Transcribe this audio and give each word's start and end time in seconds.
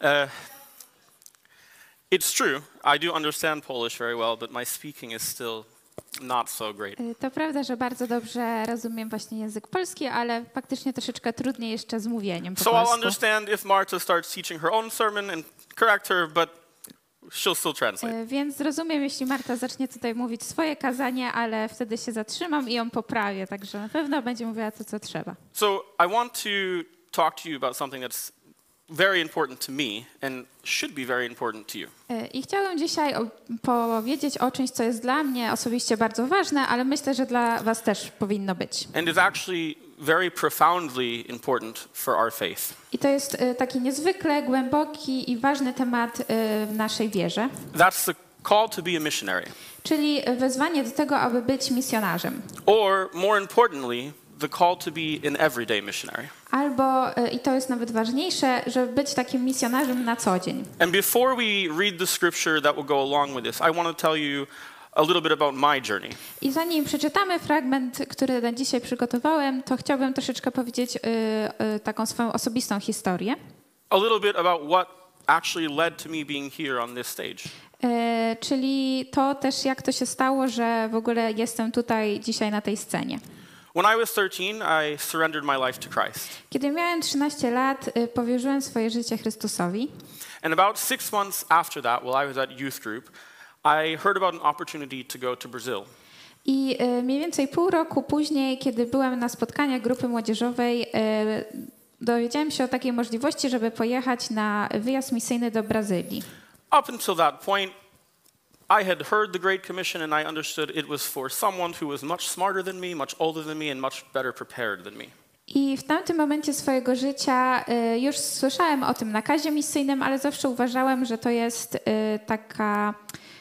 Uh, 0.00 0.28
it's 2.10 2.32
true. 2.32 2.60
I 2.84 2.98
do 2.98 3.12
understand 3.14 3.64
Polish 3.64 3.98
very 3.98 4.14
well, 4.16 4.36
but 4.36 4.50
my 4.50 4.64
speaking 4.66 5.12
is 5.12 5.22
still 5.22 5.64
not 6.20 6.50
so 6.50 6.74
great. 6.74 7.00
Y, 7.00 7.14
To 7.20 7.30
prawda, 7.30 7.62
że 7.62 7.76
bardzo 7.76 8.06
dobrze 8.06 8.64
rozumiem 8.66 9.08
właśnie 9.08 9.38
język 9.38 9.66
polski, 9.68 10.06
ale 10.06 10.44
faktycznie 10.54 10.92
troszeczkę 10.92 11.32
trudniej 11.32 11.70
jeszcze 11.70 12.00
z 12.00 12.06
mówieniem 12.06 12.54
po 12.54 12.64
So 12.64 12.70
I'll 12.70 12.74
polsku. 12.74 12.94
understand 12.94 13.48
if 13.48 13.68
Marta 13.68 14.00
starts 14.00 14.34
teaching 14.34 14.60
her 14.62 14.72
own 14.72 14.90
sermon 14.90 15.30
and 15.30 15.46
correct 15.78 16.08
her, 16.08 16.28
but 16.28 16.50
she'll 17.30 17.54
still 17.54 17.74
translate. 17.74 18.14
Y, 18.22 18.26
Więc 18.26 18.56
zrozumiem, 18.56 19.02
jeśli 19.02 19.26
Marta 19.26 19.56
zacznie 19.56 19.88
tutaj 19.88 20.14
mówić 20.14 20.42
swoje 20.44 20.76
kazanie, 20.76 21.32
ale 21.32 21.68
wtedy 21.68 21.98
się 21.98 22.12
zatrzymam 22.12 22.68
i 22.68 22.74
ją 22.74 22.90
poprawię, 22.90 23.46
także 23.46 23.78
na 23.78 23.88
pewno 23.88 24.22
będzie 24.22 24.46
mówiła 24.46 24.70
to, 24.70 24.84
co 24.84 25.00
trzeba. 25.00 25.34
So 25.52 25.84
I 26.06 26.10
want 26.12 26.42
to 26.42 26.48
talk 27.10 27.40
to 27.42 27.48
you 27.48 27.56
about 27.56 27.76
something 27.76 28.04
that's 28.04 28.32
very 28.90 29.20
important 29.20 29.66
to 29.66 29.72
me 29.72 30.04
and 30.22 30.46
should 30.64 30.94
be 30.94 31.04
very 31.06 31.26
important 31.26 31.72
to 31.72 31.78
you. 31.78 31.86
Y, 32.10 32.26
I 32.26 32.42
chciałabym 32.42 32.78
dzisiaj 32.78 33.14
o, 33.14 33.26
powiedzieć 33.62 34.38
o 34.38 34.50
czymś, 34.50 34.70
co 34.70 34.82
jest 34.82 35.02
dla 35.02 35.22
mnie 35.22 35.52
osobiście 35.52 35.96
bardzo 35.96 36.26
ważne, 36.26 36.66
ale 36.68 36.84
myślę, 36.84 37.14
że 37.14 37.26
dla 37.26 37.62
Was 37.62 37.82
też 37.82 38.10
powinno 38.18 38.54
być. 38.54 38.88
And 38.94 39.08
is 39.08 39.18
actually 39.18 39.74
very 39.98 40.30
profoundly 40.30 41.06
important 41.28 41.88
for 41.92 42.14
our 42.14 42.32
faith. 42.32 42.62
I 42.92 42.98
to 42.98 43.08
jest 43.08 43.34
y, 43.34 43.54
taki 43.54 43.80
niezwykle 43.80 44.42
głęboki 44.42 45.30
i 45.32 45.38
ważny 45.38 45.74
temat 45.74 46.20
y, 46.20 46.24
w 46.66 46.72
naszej 46.76 47.08
wierze, 47.08 47.48
That's 47.74 48.06
the 48.06 48.14
call 48.48 48.68
to 48.68 48.82
be 48.82 48.96
a 48.96 49.00
missionary. 49.00 49.46
czyli 49.82 50.20
wezwanie 50.38 50.84
do 50.84 50.90
tego, 50.90 51.18
aby 51.18 51.42
być 51.42 51.70
misjonarzem. 51.70 52.42
Or 52.66 53.10
more 53.14 53.40
importantly, 53.40 54.12
the 54.40 54.48
call 54.48 54.76
to 54.76 54.90
be 54.90 55.28
an 55.28 55.36
everyday 55.38 55.82
missionary. 55.82 56.28
Albo, 56.50 57.10
y, 57.10 57.28
i 57.28 57.38
to 57.38 57.54
jest 57.54 57.68
nawet 57.68 57.90
ważniejsze, 57.90 58.62
żeby 58.66 58.92
być 58.92 59.14
takim 59.14 59.44
misjonarzem 59.44 60.04
na 60.04 60.16
co 60.16 60.40
dzień. 60.40 60.64
And 60.78 60.92
before 60.92 61.36
we 61.36 61.78
read 61.84 61.98
the 61.98 62.06
scripture 62.06 62.62
that 62.62 62.76
will 62.76 62.84
go 62.84 63.02
along 63.02 63.30
with 63.34 63.44
this, 63.44 63.60
I 63.60 63.76
want 63.76 63.98
to 63.98 64.08
tell 64.08 64.16
you 64.16 64.46
a 64.92 65.02
little 65.02 65.22
bit 65.22 65.32
about 65.32 65.54
my 65.54 65.80
journey. 65.88 66.10
I 66.42 66.52
zanim 66.52 66.84
przeczytamy 66.84 67.38
fragment, 67.38 67.98
który 68.08 68.42
na 68.42 68.52
dzisiaj 68.52 68.80
przygotowałem, 68.80 69.62
to 69.62 69.76
chciałbym 69.76 70.14
troszeczkę 70.14 70.50
powiedzieć 70.50 70.96
y, 70.96 71.00
y, 71.76 71.80
taką 71.80 72.06
swoją 72.06 72.32
osobistą 72.32 72.80
historię. 72.80 73.34
A 73.90 73.96
little 73.96 74.20
bit 74.20 74.36
about 74.36 74.62
what 74.68 74.88
actually 75.26 75.68
led 75.68 76.02
to 76.02 76.08
me 76.08 76.24
being 76.24 76.54
here 76.54 76.82
on 76.82 76.94
this 76.94 77.06
stage. 77.06 77.38
Y, 77.84 78.36
czyli 78.40 79.06
to 79.12 79.34
też, 79.34 79.64
jak 79.64 79.82
to 79.82 79.92
się 79.92 80.06
stało, 80.06 80.48
że 80.48 80.88
w 80.92 80.94
ogóle 80.94 81.32
jestem 81.32 81.72
tutaj 81.72 82.20
dzisiaj 82.20 82.50
na 82.50 82.60
tej 82.60 82.76
scenie. 82.76 83.18
When 83.78 83.86
I 83.86 83.96
was 83.96 84.10
13, 84.10 84.60
I 84.62 84.96
surrendered 84.96 85.44
my 85.44 85.56
life 85.56 85.78
to 85.78 85.88
Christ. 85.88 86.28
Kiedy 86.50 86.70
miałem 86.70 87.00
13 87.00 87.50
lat, 87.50 87.90
y, 87.96 88.08
powierzyłem 88.08 88.62
swoje 88.62 88.90
życie 88.90 89.18
Chrystusowi. 89.18 89.88
And 90.42 90.52
about 90.52 90.78
six 90.78 91.12
months 91.12 91.44
after 91.48 91.82
that, 91.82 92.02
while 92.02 92.24
I 92.24 92.26
was 92.26 92.38
at 92.38 92.60
youth 92.60 92.80
group, 92.80 93.10
I 93.64 93.96
heard 93.96 94.16
about 94.16 94.34
an 94.34 94.40
opportunity 94.40 95.04
to 95.04 95.18
go 95.18 95.36
to 95.36 95.48
Brazil. 95.48 95.84
I 96.44 96.76
y, 96.82 97.02
mniej 97.02 97.20
więcej 97.20 97.48
pół 97.48 97.70
roku 97.70 98.02
później, 98.02 98.58
kiedy 98.58 98.86
byłem 98.86 99.18
na 99.18 99.28
spotkaniach 99.28 99.82
grupy 99.82 100.08
młodzieżowej, 100.08 100.82
y, 100.82 100.86
dowiedziałem 102.00 102.50
się 102.50 102.64
o 102.64 102.68
takiej 102.68 102.92
możliwości, 102.92 103.50
żeby 103.50 103.70
pojechać 103.70 104.30
na 104.30 104.68
wyjazd 104.80 105.12
misyjny 105.12 105.50
do 105.50 105.62
Brazylii. 105.62 106.22
Up 106.78 106.92
until 106.92 107.16
that 107.16 107.44
point, 107.44 107.72
I 108.70 108.84
had 108.84 109.02
heard 109.02 109.32
the 109.32 109.38
Great 109.38 109.66
Commission 109.66 110.02
and 110.02 110.14
I 110.14 110.28
understood 110.28 110.70
it 110.76 110.88
was 110.88 111.06
for 111.06 111.30
someone 111.30 111.72
who 111.80 111.88
was 111.88 112.02
much 112.02 112.28
smarter 112.28 112.64
than 112.64 112.80
me, 112.80 112.94
much 112.94 113.14
older 113.18 113.44
than 113.44 113.58
me, 113.58 113.70
and 113.70 113.80
much 113.80 114.04
better 114.12 114.32
prepared 114.32 114.84
than 114.84 114.96
me. 114.96 115.06
I 115.54 115.76
w 115.76 115.82
tamtym 115.82 116.16
momencie 116.16 116.54
swojego 116.54 116.96
życia 116.96 117.64
y, 117.68 117.98
już 117.98 118.16
słyszałem 118.16 118.82
o 118.82 118.94
tym 118.94 119.12
nakazie 119.12 119.50
misyjnym, 119.50 120.02
ale 120.02 120.18
zawsze 120.18 120.48
uważałem, 120.48 121.04
że 121.04 121.18
to 121.18 121.30
jest 121.30 121.74
y, 121.74 121.78
taka, 122.26 122.94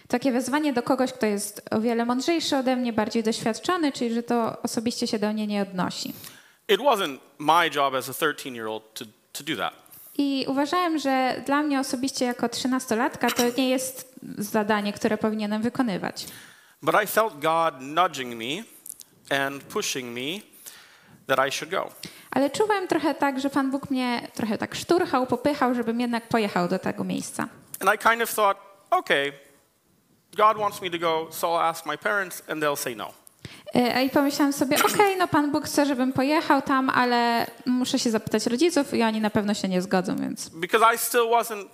takie 0.08 0.32
wezwanie 0.32 0.74
do 0.74 0.84
kogoś, 0.84 1.14
kto 1.14 1.26
jest 1.26 1.62
o 1.72 1.82
wiele 1.82 2.06
mądrzejszy 2.06 2.58
ode 2.58 2.76
mnie, 2.76 2.94
bardziej 2.94 3.24
doświadczony, 3.24 3.92
czyli 3.92 4.14
że 4.14 4.24
to 4.24 4.62
osobiście 4.62 5.08
się 5.08 5.20
do 5.20 5.34
mnie 5.34 5.48
nie 5.48 5.62
odnosi. 5.62 6.14
It 6.70 6.80
wasn't 6.80 7.18
my 7.40 7.70
job 7.76 7.94
as 7.94 8.10
a 8.10 8.14
13 8.14 8.50
year 8.50 8.68
old 8.68 8.94
to, 8.94 9.06
to 9.34 9.44
do 9.44 9.58
that. 9.58 9.87
I 10.18 10.46
uważałem, 10.48 11.00
że 11.00 11.44
dla 11.46 11.64
mnie 11.64 11.80
osobiście 11.80 12.26
jako 12.26 12.50
trzynastolatka 12.50 13.32
to 13.32 13.44
nie 13.58 13.70
jest 13.70 14.16
zadanie, 14.38 14.94
które 14.94 15.18
powinienem 15.18 15.62
wykonywać. 15.62 16.26
But 16.82 16.96
I 17.04 17.08
felt 17.08 17.34
God 17.40 17.82
nudging 17.82 18.36
me 18.36 18.64
and 19.46 19.64
pushing 19.64 20.16
me 20.16 20.42
that 21.28 21.48
I 21.48 21.52
should 21.52 21.72
go. 21.72 21.92
Ale 22.32 22.50
czułem 22.50 22.88
trochę 22.88 23.16
tak, 23.16 23.40
że 23.40 23.50
Pan 23.50 23.72
Bóg 23.72 23.90
mnie 23.90 24.28
trochę 24.34 24.58
tak 24.58 24.76
szturchał, 24.76 25.28
popychał, 25.28 25.74
żebym 25.74 26.00
jednak 26.00 26.28
pojechał 26.28 26.68
do 26.68 26.80
tego 26.80 27.04
miejsca. 27.04 27.48
And 27.80 27.96
I 27.96 28.10
kind 28.10 28.22
of 28.24 28.36
thought, 28.36 28.62
okay, 28.90 29.34
God 30.38 30.58
wants 30.58 30.82
me 30.82 30.90
to 30.90 31.00
go, 31.00 31.28
so 31.32 31.48
I'll 31.48 31.70
ask 31.70 31.86
my 31.86 31.98
parents 31.98 32.44
and 32.50 32.64
they'll 32.64 32.76
say 32.76 32.96
no. 32.96 33.14
E, 33.74 34.04
I 34.04 34.10
pomyślałam 34.10 34.54
sobie, 34.54 34.78
okej, 34.94 35.18
no 35.18 35.28
Pan 35.28 35.52
Bóg 35.52 35.66
chce, 35.66 35.86
żebym 35.86 36.14
pojechał 36.14 36.62
tam, 36.62 36.90
ale 36.90 37.48
muszę 37.66 38.00
się 38.00 38.12
zapytać 38.12 38.46
rodziców 38.46 38.94
i 38.94 39.04
oni 39.04 39.22
na 39.22 39.30
pewno 39.30 39.54
się 39.54 39.68
nie 39.68 39.82
zgodzą, 39.82 40.16
więc... 40.16 40.50
Because 40.50 40.96
I 40.96 40.98
still 40.98 41.30
wasn't 41.30 41.66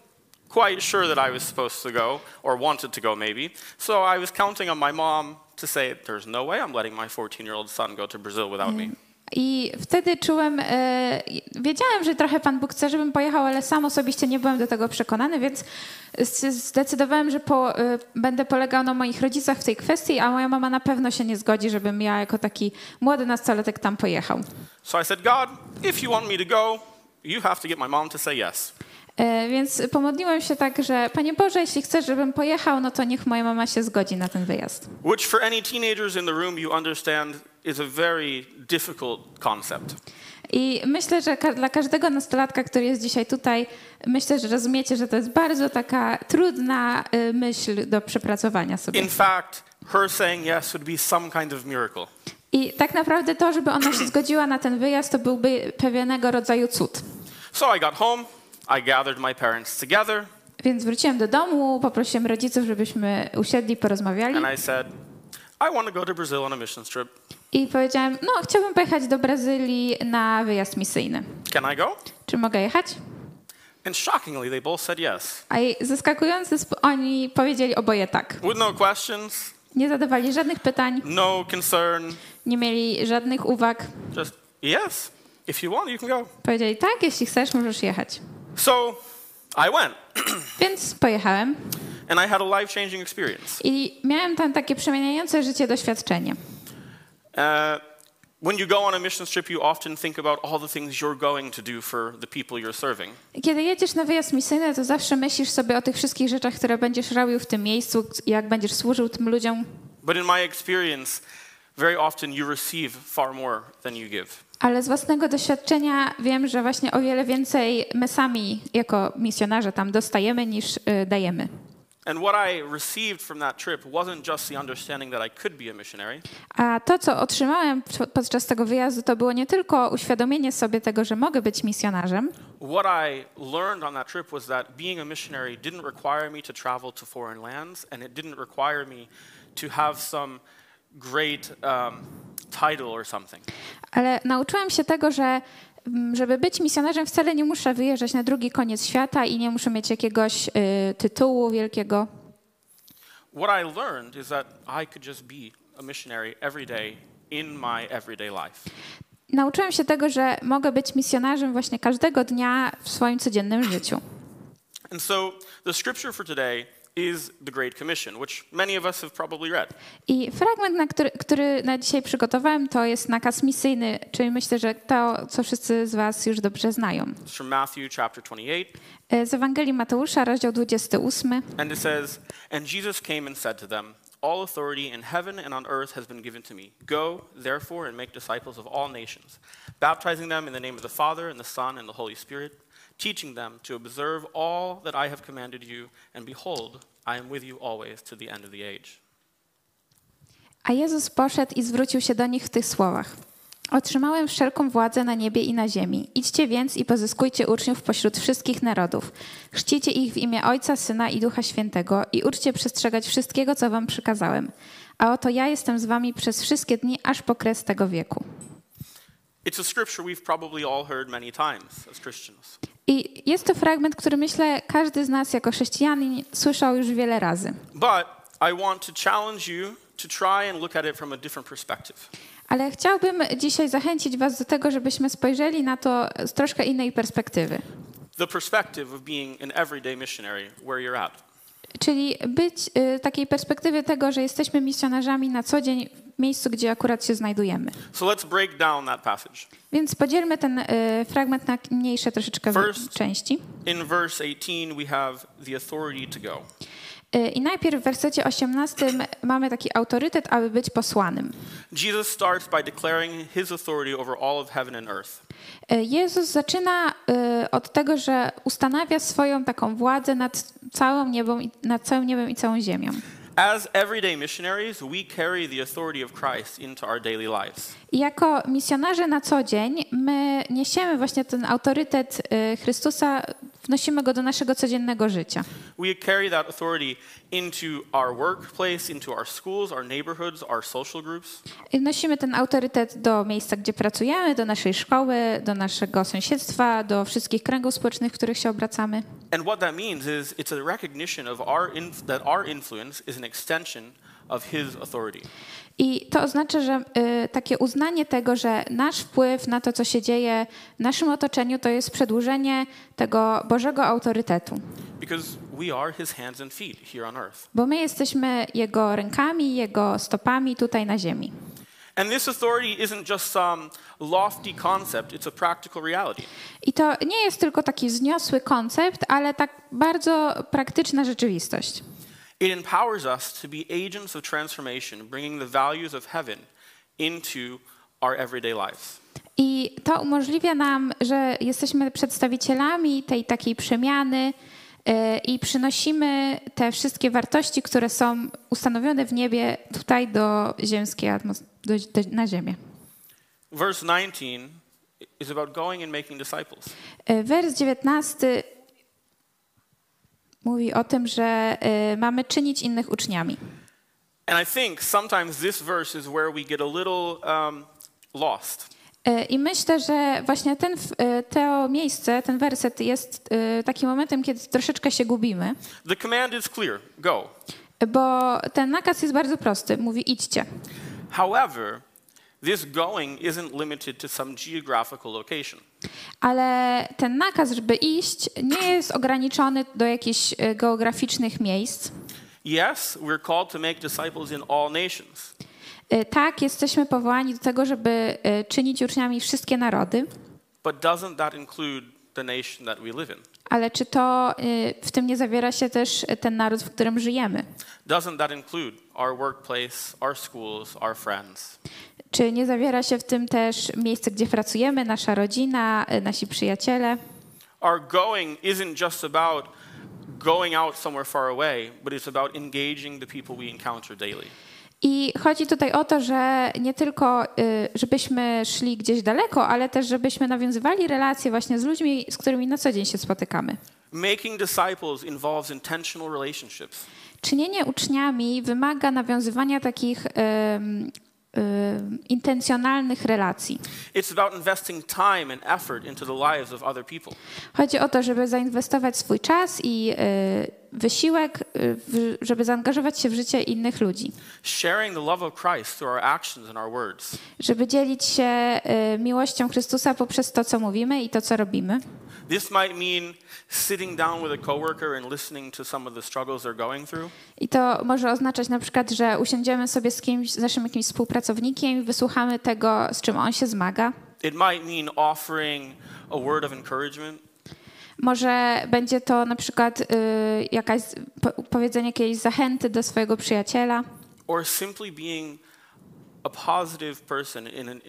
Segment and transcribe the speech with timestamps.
[0.50, 3.50] quite sure that I was supposed to go or wanted to go maybe.
[3.78, 7.08] So I was counting on my mom to say, there's no way I'm letting my
[7.10, 8.92] 14 year old son go to Brazil without me.
[9.32, 11.24] I wtedy czułem, e,
[11.56, 14.90] wiedziałem, że trochę Pan Bóg chce, żebym pojechał, ale sam osobiście nie byłem do tego
[14.90, 15.64] przekonany, więc
[16.50, 20.70] zdecydowałem, że po, e, będę polegał na moich rodzicach w tej kwestii, a moja mama
[20.70, 24.40] na pewno się nie zgodzi, żebym ja jako taki młody nastolatek tam pojechał.
[24.84, 25.50] So I said, God,
[25.90, 26.80] if you want me to go,
[27.24, 28.74] you have to get my mom to say yes.
[29.18, 33.26] E, Więc pomodliłem się tak, że Panie Boże, jeśli chcesz, żebym pojechał, no to niech
[33.28, 34.90] moja mama się zgodzi na ten wyjazd.
[35.04, 37.36] Which, for any teenagers in the room, you understand
[37.66, 39.96] is a very difficult concept.
[40.52, 43.68] I myślę, że dla każdego nastolatka, który jest dzisiaj tutaj,
[44.08, 49.00] myślę, że rozumiecie, że to jest bardzo taka trudna y, myśl do przepracowania sobie.
[49.00, 52.08] In fact, her saying yes would be some kind of miracle.
[52.52, 56.68] I tak naprawdę to, żeby ona się zgodziła na ten wyjazd, to byłby pewnego rodzaju
[56.68, 57.02] cud.
[57.52, 58.24] So I got home,
[58.70, 60.26] I gathered my parents together,
[60.64, 64.88] Więc wróciłem do domu, poprosiłem rodziców, żebyśmy usiedli, porozmawiali and I said,
[65.72, 67.08] I want to go to Brazil on a missions trip.
[67.52, 71.24] i powiedziałem, no chciałbym pojechać do Brazylii na wyjazd misyjny.
[71.54, 71.98] Can I go?
[72.26, 72.86] Czy mogę jechać?
[73.86, 75.46] And shockingly, they both said yes.
[75.50, 78.34] A i zaskakująco oni powiedzieli oboje tak.
[78.44, 82.14] With no questions, Nie zadawali żadnych pytań, no concern,
[82.46, 83.88] nie mieli żadnych uwag.
[84.18, 85.12] just yes.
[85.48, 86.26] If you want, you can go.
[86.44, 88.22] Powiedzieli tak, jeśli chcesz, możesz jechać.
[88.56, 88.96] So
[89.58, 89.94] I went,
[90.60, 91.56] Więc pojechałem
[92.10, 93.62] and I had a life changing experience.
[93.64, 96.32] i miałem tam takie przemieniające życie doświadczenie.
[97.38, 97.44] Uh,
[98.42, 101.18] when you go on a missions trip, you often think about all the things you're
[101.18, 103.14] going to do for the people you're serving.
[103.44, 107.12] Kiedy jedziesz na wyjazd misyjny, to zawsze myślisz sobie o tych wszystkich rzeczach, które będziesz
[107.12, 109.66] robił w tym miejscu, jak będziesz służył tym ludziom.
[110.04, 111.22] But in my experience,
[111.78, 114.44] very often you receive far more than you give.
[114.64, 119.92] Ale z własnego doświadczenia wiem, że właśnie o wiele więcej my sami jako misjonarze tam
[119.92, 121.48] dostajemy niż dajemy.
[126.56, 127.82] A to, co otrzymałem
[128.14, 132.30] podczas tego wyjazdu, to było nie tylko uświadomienie sobie tego, że mogę być misjonarzem,
[132.62, 136.54] what I learned on that trip was that being a missionary didn't require me to
[136.54, 139.08] travel to foreign lands, and it didn't require me
[139.56, 140.40] to have some
[140.96, 141.94] great um,
[142.60, 143.44] title or something.
[143.92, 145.42] ale nauczyłem się tego, że
[145.88, 149.70] mm, żeby być misjonarzem, wcale nie muszę wyjeżdżać na drugi koniec świata i nie muszę
[149.70, 150.52] mieć jakiegoś y,
[150.98, 152.08] tytułu wielkiego.
[153.36, 154.48] What I learned is that
[154.84, 156.98] I could just be a missionary every day
[157.32, 158.70] in my everyday life.
[159.30, 164.02] Nauczyłem się tego, że mogę być misjonarzem właśnie każdego dnia w swoim codziennym życiu.
[164.92, 165.34] And so
[165.64, 166.66] the scripture for today
[166.96, 169.70] is the Great Commission, which many of us have probably read.
[170.08, 174.76] I fragment, na który, który na dzisiaj przygotowałem, to jest nakaz misyjny, czyli myślę, że
[174.76, 177.06] to, co wszyscy z Was już dobrze znają.
[177.06, 178.66] It's from Matthew chapter 28,
[179.10, 181.42] E, Z Ewangelii Mateusza, rozdział 28.
[181.58, 182.20] and it says,
[182.52, 186.06] And Jesus came and said to them, All authority in heaven and on earth has
[186.08, 186.72] been given to me.
[186.86, 189.40] Go, therefore, and make disciples of all nations,
[189.80, 192.52] baptizing them in the name of the Father, and the Son, and the Holy Spirit,
[193.04, 197.44] teaching them to observe all that I have commanded you, and behold, I am with
[197.44, 198.90] you always to the end of the age.
[200.64, 203.16] A Jezus poszedł i zwrócił się do nich w tych słowach.
[203.72, 206.10] Otrzymałem wszelką władzę na niebie i na ziemi.
[206.16, 209.12] Idźcie więc i pozyskujcie uczniów pośród wszystkich narodów.
[209.52, 213.88] Chrzcicie ich w imię Ojca, Syna i Ducha Świętego i uczcie przestrzegać wszystkiego, co wam
[213.88, 214.52] przykazałem.
[214.98, 218.24] A oto ja jestem z wami przez wszystkie dni, aż po kres tego wieku.
[219.46, 222.60] It's a scripture we've probably all heard many times as Christians.
[222.88, 227.54] I jest to fragment, który myślę każdy z nas jako chrześcijanin słyszał już wiele razy.
[227.74, 228.06] But
[228.52, 232.10] I want to challenge you to try and look at it from a different perspective.
[232.48, 237.62] Ale chciałbym dzisiaj zachęcić was do tego, żebyśmy spojrzeli na to z troszkę innej perspektywy.
[238.18, 241.24] The perspective of being an everyday missionary where you're at.
[241.80, 245.90] Czyli być y, takiej perspektywy tego, że jesteśmy misjonarzami na co dzień
[246.20, 247.72] miejscu, gdzie akurat się znajdujemy.
[247.94, 249.40] So let's break down that passage.
[249.72, 250.66] Więc podzielmy ten y,
[251.10, 253.40] fragment na mniejsze troszeczkę First- części.
[253.66, 256.42] In verse 18, we have the authority to go.
[257.16, 258.86] Y, I najpierw w wersecie 18
[259.24, 261.32] mamy taki autorytet, aby być posłanym.
[261.72, 265.22] Jesus starts by declaring his authority over all of heaven and earth.
[265.72, 266.94] Y, Jezus zaczyna
[267.52, 272.36] od tego, że ustanawia swoją taką władzę nad, całą niebą, i- nad całym niebem i
[272.36, 272.92] całą ziemią.
[273.38, 277.76] As everyday missionaries, we carry the authority of Christ into our daily lives.
[277.94, 282.22] I jako misjonarze na co dzień my niesiemy właśnie ten autorytet
[282.54, 283.22] y, Chrystusa,
[283.68, 285.44] wnosimy go do naszego codziennego życia.
[285.80, 286.96] We carry that authority
[287.32, 291.44] into our workplace, into our schools, our neighborhoods, our social groups.
[291.74, 297.06] I Wnosimy ten autorytet do miejsca, gdzie pracujemy, do naszej szkoły, do naszego sąsiedztwa, do
[297.06, 299.04] wszystkich kręgów społecznych, w których się obracamy.
[299.32, 301.72] And what that means is it's a recognition of our
[302.08, 303.92] that our influence is an extension
[304.34, 305.20] of his authority.
[305.78, 306.84] I to oznacza, że
[307.26, 310.48] y, takie uznanie tego, że nasz wpływ na to, co się dzieje
[310.80, 312.66] w naszym otoczeniu, to jest przedłużenie
[312.96, 314.60] tego Bożego autorytetu.
[315.00, 315.28] Because
[315.60, 317.50] we are his hands and feet here on earth.
[317.54, 321.32] Bo my jesteśmy Jego rękami, Jego stopami tutaj na ziemi.
[321.96, 323.70] And this authority isn't just some
[324.00, 326.24] lofty concept, it's a practical reality.
[326.64, 331.84] I to nie jest tylko taki wzniosły koncept, ale tak bardzo praktyczna rzeczywistość.
[332.44, 336.40] It empowers us to be agents of transformation, bringing the values of heaven
[337.00, 337.60] into
[338.02, 339.00] our everyday lives.
[339.38, 344.34] I to umożliwia nam, że jesteśmy przedstawicielami tej takiej przemiany
[344.90, 351.44] y, i przynosimy te wszystkie wartości, które są ustanowione w niebie, tutaj do ziemskiej atmos-
[351.66, 352.56] do, do, na ziemię.
[353.52, 354.26] Verse 19
[355.20, 356.66] is about going and making disciples.
[357.10, 358.44] Y, Wers 19
[360.44, 361.58] mówi o tym, że
[361.94, 363.38] y, mamy czynić innych uczniami.
[364.26, 367.16] And I think sometimes this verse is where we get a little
[367.48, 367.66] um,
[368.14, 368.74] lost.
[369.08, 374.24] Y, I myślę, że właśnie ten, y, to miejsce, ten werset jest y, takim momentem,
[374.24, 375.56] kiedy troszeczkę się gubimy,
[375.90, 377.30] The command is clear go.
[377.88, 379.78] bo ten nakaz jest bardzo prosty.
[379.78, 380.46] Mówi idźcie.
[381.12, 381.82] However,
[382.46, 385.60] this going isn't limited to some geographical location.
[386.22, 391.92] Ale ten nakaz, żeby iść, nie jest ograniczony do jakichś y, geograficznych miejsc.
[392.46, 395.34] Yes, we're called to make disciples in all nations,
[395.94, 400.06] Y, Tak, jesteśmy powołani do tego, żeby y, czynić uczniami wszystkie narody,
[400.64, 403.33] but doesn't that include the nation that we live in?
[403.54, 407.46] Ale czy to y, w tym nie zawiera się też ten naród, w którym żyjemy?
[407.88, 411.60] Doesn't that include our workplace, our schools, our friends?
[412.12, 416.98] Czy nie zawiera się w tym też miejsce, gdzie pracujemy, nasza rodzina, y, nasi przyjaciele?
[417.62, 419.46] Our going isn't just about
[420.18, 424.28] going out somewhere far away, but it's about engaging the people we encounter daily.
[424.84, 427.28] I chodzi tutaj o to, że nie tylko, y,
[427.76, 432.58] żebyśmy szli gdzieś daleko, ale też, żebyśmy nawiązywali relacje właśnie z ludźmi, z którymi na
[432.58, 433.58] co dzień się spotykamy.
[433.92, 436.86] Making disciples involves intentional relationships.
[437.22, 440.06] Czynienie uczniami wymaga nawiązywania takich
[440.56, 440.92] ym,
[442.10, 443.60] intencjonalnych relacji.
[447.54, 453.14] Chodzi o to, żeby zainwestować swój czas i y, wysiłek, y, żeby zaangażować się w
[453.14, 454.12] życie innych ludzi.
[457.40, 458.62] Żeby dzielić się
[458.96, 461.80] y, miłością Chrystusa poprzez to, co mówimy i to, co robimy.
[462.30, 463.14] This might mean
[463.50, 467.10] sitting down with a coworker and listening to some of the struggles they're going through.
[467.38, 471.80] I to może oznaczać na przykład, że usiądziemy sobie z kimś, z naszym jakimś współpracownikiem
[471.80, 473.94] i wysłuchamy tego, z czym on się zmaga.
[474.24, 475.76] It might mean offering
[476.10, 477.22] a word of encouragement.
[477.98, 479.86] Może będzie to na przykład y,
[480.52, 480.82] jakaś
[481.22, 483.84] po, powiedzenie jakiejś zachęty do swojego przyjaciela,
[484.28, 485.40] or simply being
[486.24, 487.82] a positive person in, an,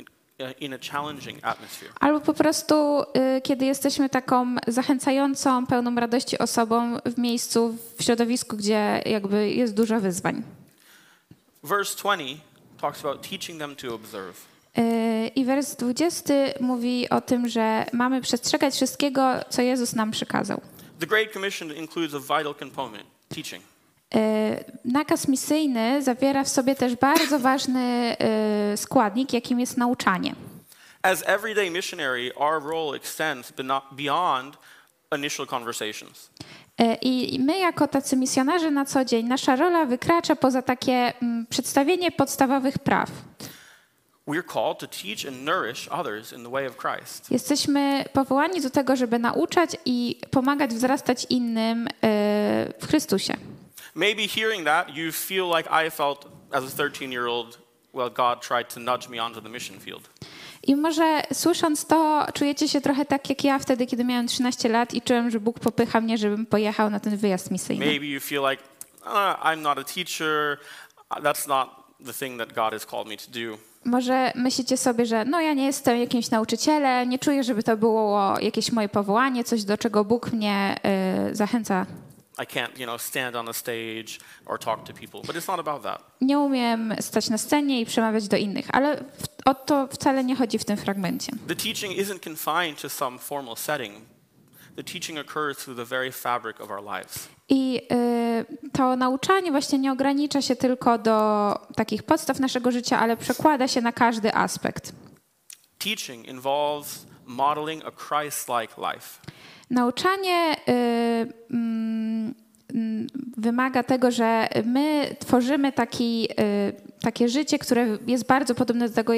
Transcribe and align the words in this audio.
in 0.52 0.74
a 0.74 0.78
challenging 0.92 1.38
atmosphere. 1.42 1.92
albo 2.00 2.20
po 2.20 2.34
prostu 2.34 3.00
y, 3.02 3.40
kiedy 3.40 3.64
jesteśmy 3.64 4.08
taką 4.08 4.54
zachęcającą, 4.66 5.66
pełną 5.66 5.94
radości 5.94 6.38
osobą 6.38 6.98
w 7.06 7.18
miejscu, 7.18 7.76
w 7.96 8.02
środowisku, 8.02 8.56
gdzie 8.56 9.02
jakby 9.06 9.50
jest 9.50 9.74
dużo 9.74 10.00
wyzwań. 10.00 10.42
Verse 11.62 11.96
20 12.02 12.42
talks 12.80 13.00
about 13.00 13.28
teaching 13.28 13.58
them 13.58 13.76
to 13.76 13.94
observe. 13.94 14.54
Y, 14.78 15.30
I 15.34 15.44
wers 15.44 15.76
20 15.76 16.34
mówi 16.60 17.10
o 17.10 17.20
tym, 17.20 17.48
że 17.48 17.86
mamy 17.92 18.20
przestrzegać 18.20 18.74
wszystkiego, 18.74 19.30
co 19.48 19.62
Jezus 19.62 19.94
nam 19.94 20.10
przykazał. 20.10 20.60
The 21.00 21.06
Great 21.06 21.32
Commission 21.32 21.72
includes 21.72 22.14
a 22.14 22.20
vital 22.38 22.54
component 22.54 23.04
teaching. 23.28 23.64
Y, 24.16 24.64
Nakaz 24.84 25.28
misyjny 25.28 26.02
zawiera 26.02 26.44
w 26.44 26.48
sobie 26.48 26.74
też 26.74 26.96
bardzo 26.96 27.38
ważny 27.38 28.16
y, 28.72 28.76
składnik, 28.76 29.32
jakim 29.32 29.60
jest 29.60 29.76
nauczanie. 29.76 30.34
As 31.02 31.22
everyday 31.26 31.70
missionary, 31.70 32.32
our 32.36 32.62
role 32.62 32.96
extends 32.96 33.52
beyond 33.92 34.58
initial 35.16 35.46
conversations. 35.46 36.30
Y, 36.80 36.94
I 37.02 37.38
my, 37.40 37.58
jako 37.58 37.88
tacy 37.88 38.16
misjonarze 38.16 38.70
na 38.70 38.84
co 38.84 39.04
dzień, 39.04 39.26
nasza 39.26 39.56
rola 39.56 39.84
wykracza 39.86 40.36
poza 40.36 40.62
takie 40.62 41.12
mm, 41.22 41.46
przedstawienie 41.46 42.10
podstawowych 42.10 42.78
praw. 42.78 43.10
Jesteśmy 47.30 48.04
powołani 48.12 48.60
do 48.60 48.70
tego, 48.70 48.96
żeby 48.96 49.18
nauczać 49.18 49.70
i 49.84 50.20
pomagać 50.30 50.70
wzrastać 50.74 51.26
innym 51.30 51.88
w 52.78 52.86
Chrystusie. 52.88 53.36
Maybe 53.94 54.28
hearing 54.28 54.64
that, 54.66 54.96
you 54.96 55.12
feel 55.12 55.46
like 55.56 55.86
I 55.86 55.90
felt 55.90 56.28
as 56.52 56.64
a 56.64 56.76
13 56.76 57.12
year 57.12 57.26
old, 57.26 57.58
well, 57.92 58.10
God 58.10 58.40
tried 58.42 58.74
to 58.74 58.80
nudge 58.80 59.08
me 59.08 59.22
onto 59.24 59.40
the 59.40 59.48
mission 59.48 59.80
field. 59.80 60.08
I 60.66 60.76
może 60.76 61.22
słysząc 61.32 61.86
to, 61.86 62.26
czujecie 62.34 62.68
się 62.68 62.80
trochę 62.80 63.04
tak 63.04 63.28
jak 63.30 63.44
ja 63.44 63.58
wtedy, 63.58 63.86
kiedy 63.86 64.04
miałem 64.04 64.26
13 64.26 64.68
lat 64.68 64.94
i 64.94 65.02
czułem, 65.02 65.30
że 65.30 65.40
Bóg 65.40 65.60
popycha 65.60 66.00
mnie, 66.00 66.18
żebym 66.18 66.46
pojechał 66.46 66.90
na 66.90 67.00
ten 67.00 67.16
wyjazd 67.16 67.50
misyjny. 67.50 67.86
Maybe 67.86 68.06
you 68.06 68.20
feel 68.20 68.42
like, 68.50 68.62
"Uh, 69.06 69.44
I'm 69.44 69.56
not 69.62 69.78
a 69.78 69.84
teacher. 69.84 70.58
Uh, 71.10 71.22
That's 71.22 71.48
not 71.48 71.68
the 72.06 72.12
thing 72.12 72.38
that 72.38 72.52
God 72.52 72.72
has 72.72 72.86
called 72.86 73.08
me 73.08 73.16
to 73.16 73.30
do. 73.30 73.58
Może 73.84 74.32
myślicie 74.34 74.76
sobie, 74.76 75.06
że 75.06 75.24
no 75.24 75.40
ja 75.40 75.52
nie 75.54 75.66
jestem 75.66 75.98
jakimś 76.00 76.30
nauczycielem, 76.30 77.08
nie 77.08 77.18
czuję, 77.18 77.44
żeby 77.44 77.62
to 77.62 77.76
było 77.76 78.34
jakieś 78.40 78.72
moje 78.72 78.88
powołanie, 78.88 79.44
coś 79.44 79.64
do 79.64 79.78
czego 79.78 80.04
Bóg 80.04 80.32
mnie 80.32 80.76
y, 81.30 81.34
zachęca. 81.36 81.86
I 82.38 82.46
can't, 82.46 82.78
you 82.78 82.86
know, 82.86 82.98
stand 82.98 83.36
on 83.36 83.48
a 83.48 83.52
stage 83.52 84.18
or 84.46 84.58
talk 84.58 84.84
to 84.84 84.92
people. 84.92 85.20
But 85.26 85.36
it's 85.36 85.48
not 85.48 85.60
about 85.60 85.82
that. 85.82 86.02
Nie 86.20 86.38
umiem 86.38 86.94
stać 87.00 87.30
na 87.30 87.38
scenie 87.38 87.80
i 87.80 87.86
przemawiać 87.86 88.28
do 88.28 88.36
innych, 88.36 88.66
ale 88.72 89.04
o 89.44 89.54
to 89.54 89.86
wcale 89.86 90.24
nie 90.24 90.36
chodzi 90.36 90.58
w 90.58 90.64
tym 90.64 90.76
fragmencie. 90.76 91.32
The 91.48 91.56
teaching 91.56 91.98
isn't 91.98 92.20
confined 92.24 92.80
to 92.82 92.88
some 92.88 93.18
formal 93.18 93.56
setting. 93.56 93.94
The 94.76 94.84
teaching 94.84 95.18
occurs 95.18 95.58
through 95.58 95.76
the 95.76 95.84
very 95.84 96.12
fabric 96.12 96.60
of 96.60 96.70
our 96.70 96.82
lives. 96.82 97.28
I 97.48 97.80
y, 97.92 98.70
to 98.72 98.96
nauczanie 98.96 99.50
właśnie 99.50 99.78
nie 99.78 99.92
ogranicza 99.92 100.42
się 100.42 100.56
tylko 100.56 100.98
do 100.98 101.54
takich 101.76 102.02
podstaw 102.02 102.40
naszego 102.40 102.70
życia, 102.70 102.98
ale 102.98 103.16
przekłada 103.16 103.68
się 103.68 103.80
na 103.80 103.92
każdy 103.92 104.34
aspekt. 104.34 104.92
Teaching 105.78 106.28
involves 106.28 107.06
modeling 107.26 107.84
a 107.86 107.90
Christ-like 107.90 108.74
life. 108.92 109.20
Nauczanie 109.70 110.56
y, 110.68 111.32
mm, 111.50 112.34
wymaga 113.36 113.82
tego, 113.82 114.10
że 114.10 114.48
my 114.64 115.16
tworzymy 115.18 115.72
taki, 115.72 116.28
y, 116.40 117.00
takie 117.00 117.28
życie, 117.28 117.58
które 117.58 117.98
jest 118.06 118.26
bardzo 118.26 118.54
podobne 118.54 118.88
do 118.88 118.94
tego, 118.94 119.12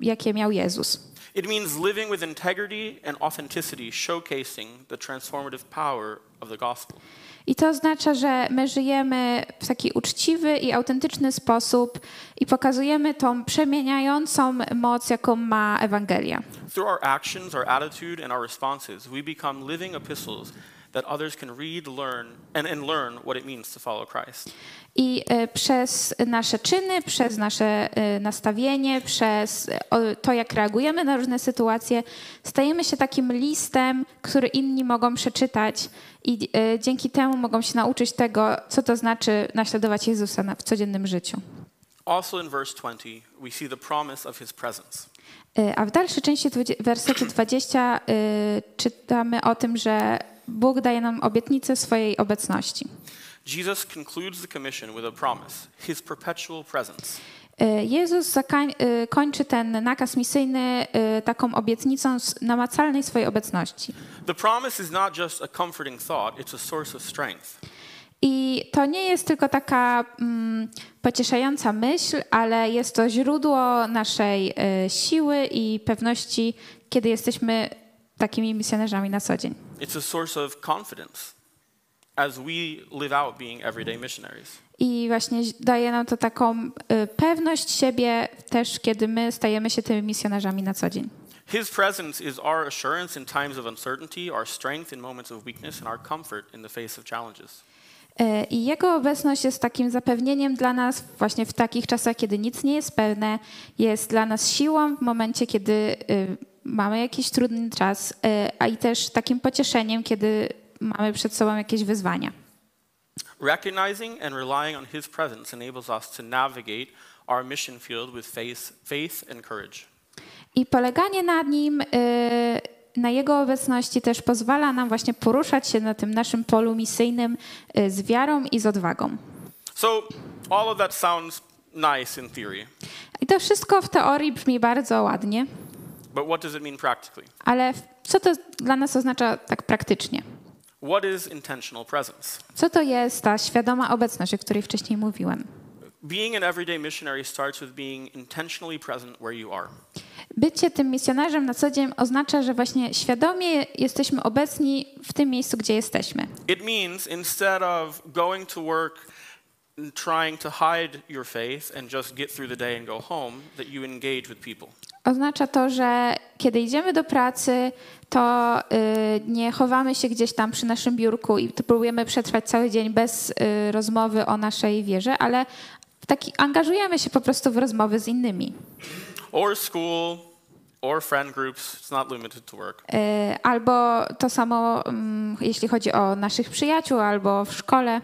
jakie 0.00 0.34
miał 0.34 0.50
Jezus. 0.50 1.10
It 1.34 1.46
means 1.46 1.76
living 1.76 2.10
with 2.10 2.22
integrity 2.22 3.08
and 3.08 3.16
authenticity, 3.20 3.92
showcasing 3.92 4.86
the 4.88 4.98
transformative 4.98 5.64
power 5.64 6.18
of 6.40 6.48
the 6.48 6.56
gospel. 6.56 6.98
I 7.46 7.54
to 7.54 7.68
oznacza, 7.68 8.14
że 8.14 8.46
my 8.50 8.68
żyjemy 8.68 9.44
w 9.60 9.66
taki 9.66 9.90
uczciwy 9.94 10.56
i 10.56 10.72
autentyczny 10.72 11.32
sposób 11.32 12.00
i 12.40 12.46
pokazujemy 12.46 13.14
tą 13.14 13.44
przemieniającą 13.44 14.58
moc, 14.74 15.10
jaką 15.10 15.36
ma 15.36 15.78
Ewangelia. 15.80 16.42
Through 16.74 16.88
our 16.88 16.98
actions, 17.02 17.54
our 17.54 17.68
attitude, 17.68 18.24
and 18.24 18.32
our 18.32 18.42
responses, 18.42 19.06
we 19.06 19.22
become 19.22 19.72
living 19.72 19.94
epistles 19.94 20.52
that 20.92 21.04
others 21.04 21.36
can 21.36 21.56
read, 21.56 21.86
learn, 21.86 22.26
and, 22.54 22.66
and 22.66 22.86
learn 22.86 23.14
what 23.24 23.36
it 23.36 23.44
means 23.44 23.72
to 23.72 23.80
follow 23.80 24.06
Christ. 24.06 24.52
I 24.94 25.24
e, 25.28 25.48
przez 25.48 26.14
nasze 26.26 26.58
czyny, 26.58 27.02
przez 27.02 27.36
nasze 27.36 27.64
e, 27.96 28.20
nastawienie, 28.20 29.00
przez 29.00 29.70
to, 30.22 30.32
jak 30.32 30.52
reagujemy 30.52 31.04
na 31.04 31.16
różne 31.16 31.38
sytuacje, 31.38 32.02
stajemy 32.44 32.84
się 32.84 32.96
takim 32.96 33.32
listem, 33.32 34.06
który 34.22 34.48
inni 34.48 34.84
mogą 34.84 35.14
przeczytać 35.14 35.88
i 36.24 36.48
e, 36.56 36.78
dzięki 36.78 37.10
temu 37.10 37.36
mogą 37.36 37.62
się 37.62 37.76
nauczyć 37.76 38.12
tego, 38.12 38.56
co 38.68 38.82
to 38.82 38.96
znaczy 38.96 39.48
naśladować 39.54 40.08
Jezusa 40.08 40.54
w 40.58 40.62
codziennym 40.62 41.06
życiu. 41.06 41.40
Also 42.04 42.40
in 42.40 42.48
verse 42.48 42.74
20, 42.74 43.08
we 43.40 43.50
see 43.50 43.68
the 43.68 43.76
promise 43.76 44.28
of 44.28 44.38
his 44.38 44.52
presence. 44.52 45.08
A 45.76 45.84
w 45.84 45.90
dalszej 45.90 46.22
części 46.22 46.48
wersetu 46.80 47.26
20 47.26 48.00
e, 48.08 48.62
czytamy 48.76 49.40
o 49.40 49.54
tym, 49.54 49.76
że 49.76 50.18
Bóg 50.48 50.80
daje 50.80 51.00
nam 51.00 51.20
obietnicę 51.20 51.76
swojej 51.76 52.16
obecności. 52.16 52.88
Jesus 53.46 53.86
concludes 53.86 54.40
the 54.40 54.48
commission 54.48 54.94
with 54.94 55.04
a 55.04 55.12
promise, 55.12 55.68
his 55.78 56.02
perpetual 56.02 56.64
presence. 56.64 57.20
E, 57.60 57.84
Jezus 57.84 58.36
e, 58.36 58.44
kończy 59.06 59.44
ten 59.44 59.84
nakaz 59.84 60.16
misyjny 60.16 60.86
e, 60.92 61.22
taką 61.22 61.54
obietnicą 61.54 62.16
namacalnej 62.40 63.02
swojej 63.02 63.28
obecności. 63.28 63.94
The 64.26 64.34
promise 64.34 64.82
is 64.82 64.90
not 64.90 65.18
just 65.18 65.42
a 65.42 65.48
comforting 65.48 66.02
thought, 66.02 66.38
it's 66.38 66.54
a 66.54 66.58
source 66.58 66.96
of 66.96 67.02
strength. 67.02 67.60
I 68.22 68.64
to 68.72 68.86
nie 68.86 69.02
jest 69.02 69.26
tylko 69.26 69.48
taka 69.48 70.04
mm, 70.20 70.68
pocieszająca 71.02 71.72
myśl, 71.72 72.22
ale 72.30 72.70
jest 72.70 72.94
to 72.94 73.08
źródło 73.08 73.88
naszej 73.88 74.54
siły 74.88 75.46
i 75.46 75.80
pewności, 75.80 76.54
kiedy 76.90 77.08
jesteśmy 77.08 77.70
takimi 78.18 78.54
misjonarzami 78.54 79.10
na 79.10 79.20
co 79.20 79.36
dzień. 79.36 79.54
It's 79.80 79.96
a 79.96 80.02
source 80.02 80.40
of 80.40 80.60
confidence 80.60 81.34
as 82.16 82.38
we 82.38 82.84
live 82.90 83.12
out 83.12 83.38
being 83.38 83.62
everyday 83.62 83.98
missionaries. 83.98 84.58
I 84.78 85.08
właśnie 85.08 85.42
daje 85.60 85.90
nam 85.90 86.06
to 86.06 86.16
taką 86.16 86.70
e, 86.88 87.06
pewność 87.06 87.70
siebie 87.70 88.28
też, 88.50 88.80
kiedy 88.80 89.08
my 89.08 89.32
stajemy 89.32 89.70
się 89.70 89.82
tymi 89.82 90.02
misjonarzami 90.02 90.62
na 90.62 90.74
co 90.74 90.90
dzień. 90.90 91.08
His 91.46 91.70
presence 91.70 92.24
is 92.24 92.38
our 92.38 92.66
assurance 92.66 93.20
in 93.20 93.26
times 93.26 93.58
of 93.58 93.66
uncertainty, 93.66 94.32
our 94.32 94.48
strength 94.48 94.92
in 94.92 95.00
moments 95.00 95.32
of 95.32 95.44
weakness, 95.44 95.78
and 95.78 95.88
our 95.88 95.98
comfort 96.08 96.54
in 96.54 96.62
the 96.62 96.68
face 96.68 97.00
of 97.00 97.04
challenges. 97.04 97.62
E, 98.20 98.44
I 98.44 98.64
Jego 98.64 98.94
obecność 98.94 99.44
jest 99.44 99.62
takim 99.62 99.90
zapewnieniem 99.90 100.54
dla 100.54 100.72
nas 100.72 101.04
właśnie 101.18 101.46
w 101.46 101.52
takich 101.52 101.86
czasach, 101.86 102.16
kiedy 102.16 102.38
nic 102.38 102.64
nie 102.64 102.74
jest 102.74 102.96
pewne, 102.96 103.38
jest 103.78 104.10
dla 104.10 104.26
nas 104.26 104.50
siłą 104.50 104.96
w 104.96 105.00
momencie, 105.00 105.46
kiedy 105.46 105.72
y, 106.10 106.36
mamy 106.64 107.00
jakiś 107.00 107.30
trudny 107.30 107.70
czas, 107.70 108.10
y, 108.10 108.14
a 108.58 108.66
i 108.66 108.76
też 108.76 109.10
takim 109.10 109.40
pocieszeniem, 109.40 110.02
kiedy 110.02 110.48
mamy 110.80 111.12
przed 111.12 111.34
sobą 111.34 111.56
jakieś 111.56 111.84
wyzwania. 111.84 112.32
Recognizing 113.40 114.22
and 114.22 114.34
relying 114.34 114.78
on 114.78 114.86
His 114.86 115.08
presence 115.08 115.56
enables 115.56 115.88
us 115.88 116.10
to 116.10 116.22
navigate 116.22 116.86
our 117.26 117.44
mission 117.44 117.78
field 117.78 118.14
with 118.14 118.26
faith, 118.26 118.72
faith 118.84 119.30
and 119.30 119.46
courage. 119.46 119.78
I 120.54 120.66
poleganie 120.66 121.22
na 121.22 121.42
nim, 121.42 121.80
y, 121.80 122.60
na 122.96 123.10
jego 123.10 123.40
obecności 123.40 124.02
też 124.02 124.22
pozwala 124.22 124.72
nam 124.72 124.88
właśnie 124.88 125.14
poruszać 125.14 125.68
się 125.68 125.80
na 125.80 125.94
tym 125.94 126.14
naszym 126.14 126.44
polu 126.44 126.74
misyjnym 126.74 127.36
y, 127.78 127.90
z 127.90 128.02
wiarą 128.02 128.44
i 128.44 128.60
z 128.60 128.66
odwagą. 128.66 129.16
So, 129.74 130.02
all 130.50 130.68
of 130.68 130.78
that 130.78 130.94
sounds 130.94 131.42
nice 131.74 132.20
in 132.20 132.30
theory, 132.30 132.66
I 133.20 133.26
to 133.26 133.40
wszystko 133.40 133.82
w 133.82 133.88
teorii 133.88 134.32
brzmi 134.32 134.60
bardzo 134.60 135.02
ładnie, 135.02 135.46
but 136.14 136.26
what 136.26 136.42
does 136.42 136.54
it 136.54 136.62
mean 136.62 136.76
practically? 136.76 137.26
ale 137.44 137.72
co 138.02 138.20
to 138.20 138.32
dla 138.58 138.76
nas 138.76 138.96
oznacza 138.96 139.36
tak 139.36 139.62
praktycznie? 139.62 140.22
What 140.82 141.04
is 141.04 141.26
intentional 141.26 141.84
presence? 141.84 142.40
Co 142.54 142.70
to 142.70 142.82
jest 142.82 143.22
ta 143.22 143.38
świadoma 143.38 143.90
obecność, 143.90 144.34
o 144.34 144.38
której 144.38 144.62
wcześniej 144.62 144.96
mówiłem? 144.96 145.44
Being 146.02 146.36
an 146.36 146.42
everyday 146.44 146.78
missionary 146.78 147.24
starts 147.24 147.60
with 147.60 147.72
being 147.72 148.14
intentionally 148.14 148.78
present 148.78 149.16
where 149.18 149.34
you 149.36 149.52
are. 149.52 149.68
Bycie 150.36 150.70
tym 150.70 150.90
misjonarzem 150.90 151.46
na 151.46 151.54
co 151.54 151.70
dzień 151.70 151.92
oznacza, 151.96 152.42
że 152.42 152.54
właśnie 152.54 152.94
świadomie 152.94 153.66
jesteśmy 153.74 154.22
obecni 154.22 154.86
w 155.04 155.12
tym 155.12 155.30
miejscu, 155.30 155.56
gdzie 155.56 155.74
jesteśmy. 155.74 156.28
It 156.48 156.64
means 156.64 157.06
instead 157.06 157.62
of 157.62 158.02
going 158.06 158.48
to 158.48 158.62
work 158.62 159.06
trying 159.94 160.40
to 160.40 160.50
hide 160.50 160.98
your 161.08 161.26
faith 161.26 161.76
and 161.76 161.92
just 161.92 162.14
get 162.14 162.34
through 162.34 162.50
the 162.50 162.56
day 162.56 162.76
and 162.76 162.86
go 162.86 163.00
home, 163.00 163.32
that 163.56 163.68
you 163.68 163.84
engage 163.84 164.28
with 164.28 164.40
people. 164.40 164.68
Oznacza 165.04 165.46
to, 165.46 165.70
że 165.70 166.16
kiedy 166.38 166.60
idziemy 166.60 166.92
do 166.92 167.04
pracy, 167.04 167.72
to 168.08 168.58
y, 168.60 169.20
nie 169.26 169.52
chowamy 169.52 169.94
się 169.94 170.08
gdzieś 170.08 170.34
tam 170.34 170.50
przy 170.50 170.66
naszym 170.66 170.96
biurku 170.96 171.38
i 171.38 171.48
próbujemy 171.48 172.04
przetrwać 172.04 172.44
cały 172.48 172.70
dzień 172.70 172.90
bez 172.90 173.30
y, 173.30 173.34
rozmowy 173.72 174.26
o 174.26 174.36
naszej 174.36 174.84
wierze, 174.84 175.18
ale 175.18 175.46
taki, 176.06 176.32
angażujemy 176.38 176.98
się 176.98 177.10
po 177.10 177.20
prostu 177.20 177.52
w 177.52 177.56
rozmowy 177.56 177.98
z 177.98 178.08
innymi. 178.08 178.52
Or 179.32 179.56
school, 179.56 180.18
or 180.82 181.02
friend 181.02 181.34
groups. 181.34 181.76
It's 181.76 181.90
not 181.90 182.12
limited 182.12 182.44
to 182.46 182.56
work. 182.56 182.82
Y, 182.94 183.42
albo 183.42 184.06
to 184.18 184.30
samo, 184.30 184.86
mm, 184.86 185.36
jeśli 185.40 185.68
chodzi 185.68 185.92
o 185.92 186.16
naszych 186.16 186.50
przyjaciół, 186.50 187.00
albo 187.00 187.44
w 187.44 187.52
szkole. 187.52 188.00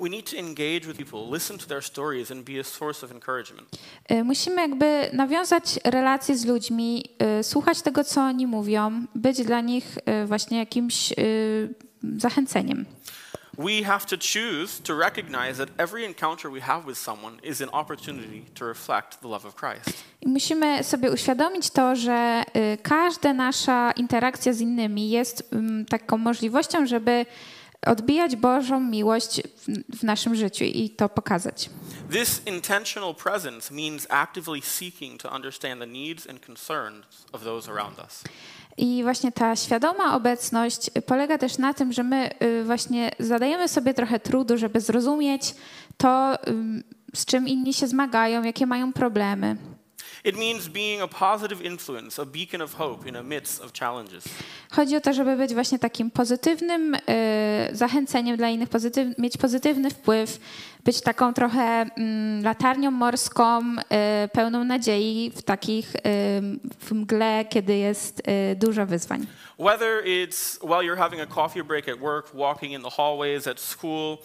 We 0.00 0.08
need 0.08 0.30
to 0.30 0.36
engage 0.36 0.86
with 0.86 0.96
people, 0.96 1.30
listen 1.32 1.58
to 1.58 1.66
their 1.66 1.82
stories, 1.82 2.30
and 2.30 2.44
be 2.44 2.60
a 2.60 2.64
source 2.64 3.06
of 3.06 3.12
encouragement. 3.12 3.68
Y, 4.10 4.24
Musimy 4.24 4.62
jakby 4.62 5.10
nawiązać 5.12 5.80
relacje 5.84 6.36
z 6.36 6.44
ludźmi, 6.44 7.04
y, 7.40 7.42
słuchać 7.42 7.82
tego, 7.82 8.04
co 8.04 8.20
oni 8.20 8.46
mówią, 8.46 9.06
być 9.14 9.44
dla 9.44 9.60
nich 9.60 9.98
y, 10.22 10.26
właśnie 10.26 10.58
jakimś 10.58 11.12
zachęceniem. 12.18 12.84
We 13.58 13.82
have 13.84 14.00
to 14.06 14.16
choose 14.16 14.82
to 14.82 14.98
recognize 14.98 15.66
that 15.66 15.68
every 15.78 16.04
encounter 16.06 16.50
we 16.50 16.60
have 16.60 16.86
with 16.86 16.98
someone 16.98 17.36
is 17.42 17.60
an 17.62 17.68
opportunity 17.72 18.42
to 18.54 18.68
reflect 18.68 19.20
the 19.20 19.28
love 19.28 19.48
of 19.48 19.54
Christ. 19.54 20.04
I 20.20 20.28
musimy 20.28 20.84
sobie 20.84 21.10
uświadomić 21.10 21.70
to, 21.70 21.96
że 21.96 22.44
każda 22.82 23.32
nasza 23.32 23.92
interakcja 23.92 24.52
z 24.52 24.60
innymi 24.60 25.10
jest 25.10 25.52
ym, 25.52 25.86
taką 25.88 26.18
możliwością, 26.18 26.86
żeby 26.86 27.26
odbijać 27.86 28.36
Bożą 28.36 28.80
miłość 28.80 29.42
w, 29.42 29.98
w 29.98 30.02
naszym 30.02 30.34
życiu 30.34 30.64
i 30.64 30.90
to 30.90 31.08
pokazać. 31.08 31.70
This 32.10 32.42
intentional 32.46 33.14
presence 33.14 33.74
means 33.74 34.06
actively 34.10 34.62
seeking 34.62 35.22
to 35.22 35.30
understand 35.34 35.80
the 35.80 35.86
needs 35.86 36.30
and 36.30 36.46
concerns 36.46 37.06
of 37.32 37.44
those 37.44 37.72
around 37.72 37.98
us. 37.98 38.24
I 38.76 39.02
właśnie 39.02 39.32
ta 39.32 39.56
świadoma 39.56 40.16
obecność 40.16 40.90
polega 41.06 41.38
też 41.38 41.58
na 41.58 41.74
tym, 41.74 41.92
że 41.92 42.02
my 42.02 42.30
y, 42.42 42.64
właśnie 42.64 43.10
zadajemy 43.18 43.68
sobie 43.68 43.94
trochę 43.94 44.20
trudu, 44.20 44.58
żeby 44.58 44.80
zrozumieć 44.80 45.54
to, 45.96 46.36
z 47.14 47.24
czym 47.24 47.48
inni 47.48 47.74
się 47.74 47.86
zmagają, 47.86 48.42
jakie 48.42 48.66
mają 48.66 48.92
problemy. 48.92 49.56
It 50.24 50.36
means 50.36 50.68
being 50.68 51.02
a 51.02 51.08
positive 51.08 51.64
influence, 51.64 52.22
a 52.22 52.26
beacon 52.26 52.62
of 52.62 52.74
hope 52.74 53.08
in 53.08 53.14
the 53.14 53.22
midst 53.22 53.64
of 53.64 53.72
challenges. 53.72 54.24
Chodzi 54.70 54.96
o 54.96 55.00
to, 55.00 55.12
żeby 55.12 55.36
być 55.36 55.54
właśnie 55.54 55.78
takim 55.78 56.10
pozytywnym 56.10 56.94
y, 56.94 57.00
zachęceniem 57.72 58.36
dla 58.36 58.48
innych, 58.48 58.68
pozytyw, 58.68 59.18
mieć 59.18 59.36
pozytywny 59.36 59.90
wpływ, 59.90 60.40
być 60.84 61.00
taką 61.00 61.34
trochę 61.34 61.62
mm, 61.62 62.42
latarnią 62.42 62.90
morską, 62.90 63.60
y, 63.62 64.28
pełną 64.28 64.64
nadziei 64.64 65.32
w 65.36 65.42
takich 65.42 65.96
y, 65.96 66.00
w 66.78 66.92
mgle, 66.92 67.44
kiedy 67.48 67.76
jest 67.76 68.22
y, 68.52 68.56
dużo 68.56 68.86
wyzwań. 68.86 69.26
Whether 69.58 70.04
it's 70.04 70.58
while 70.62 70.82
you're 70.82 70.98
having 70.98 71.22
a 71.22 71.26
coffee 71.26 71.62
break 71.62 71.88
at 71.88 72.00
work, 72.00 72.34
walking 72.34 72.72
in 72.72 72.82
the 72.82 72.90
hallways 72.90 73.46
at 73.46 73.60
school, 73.60 74.18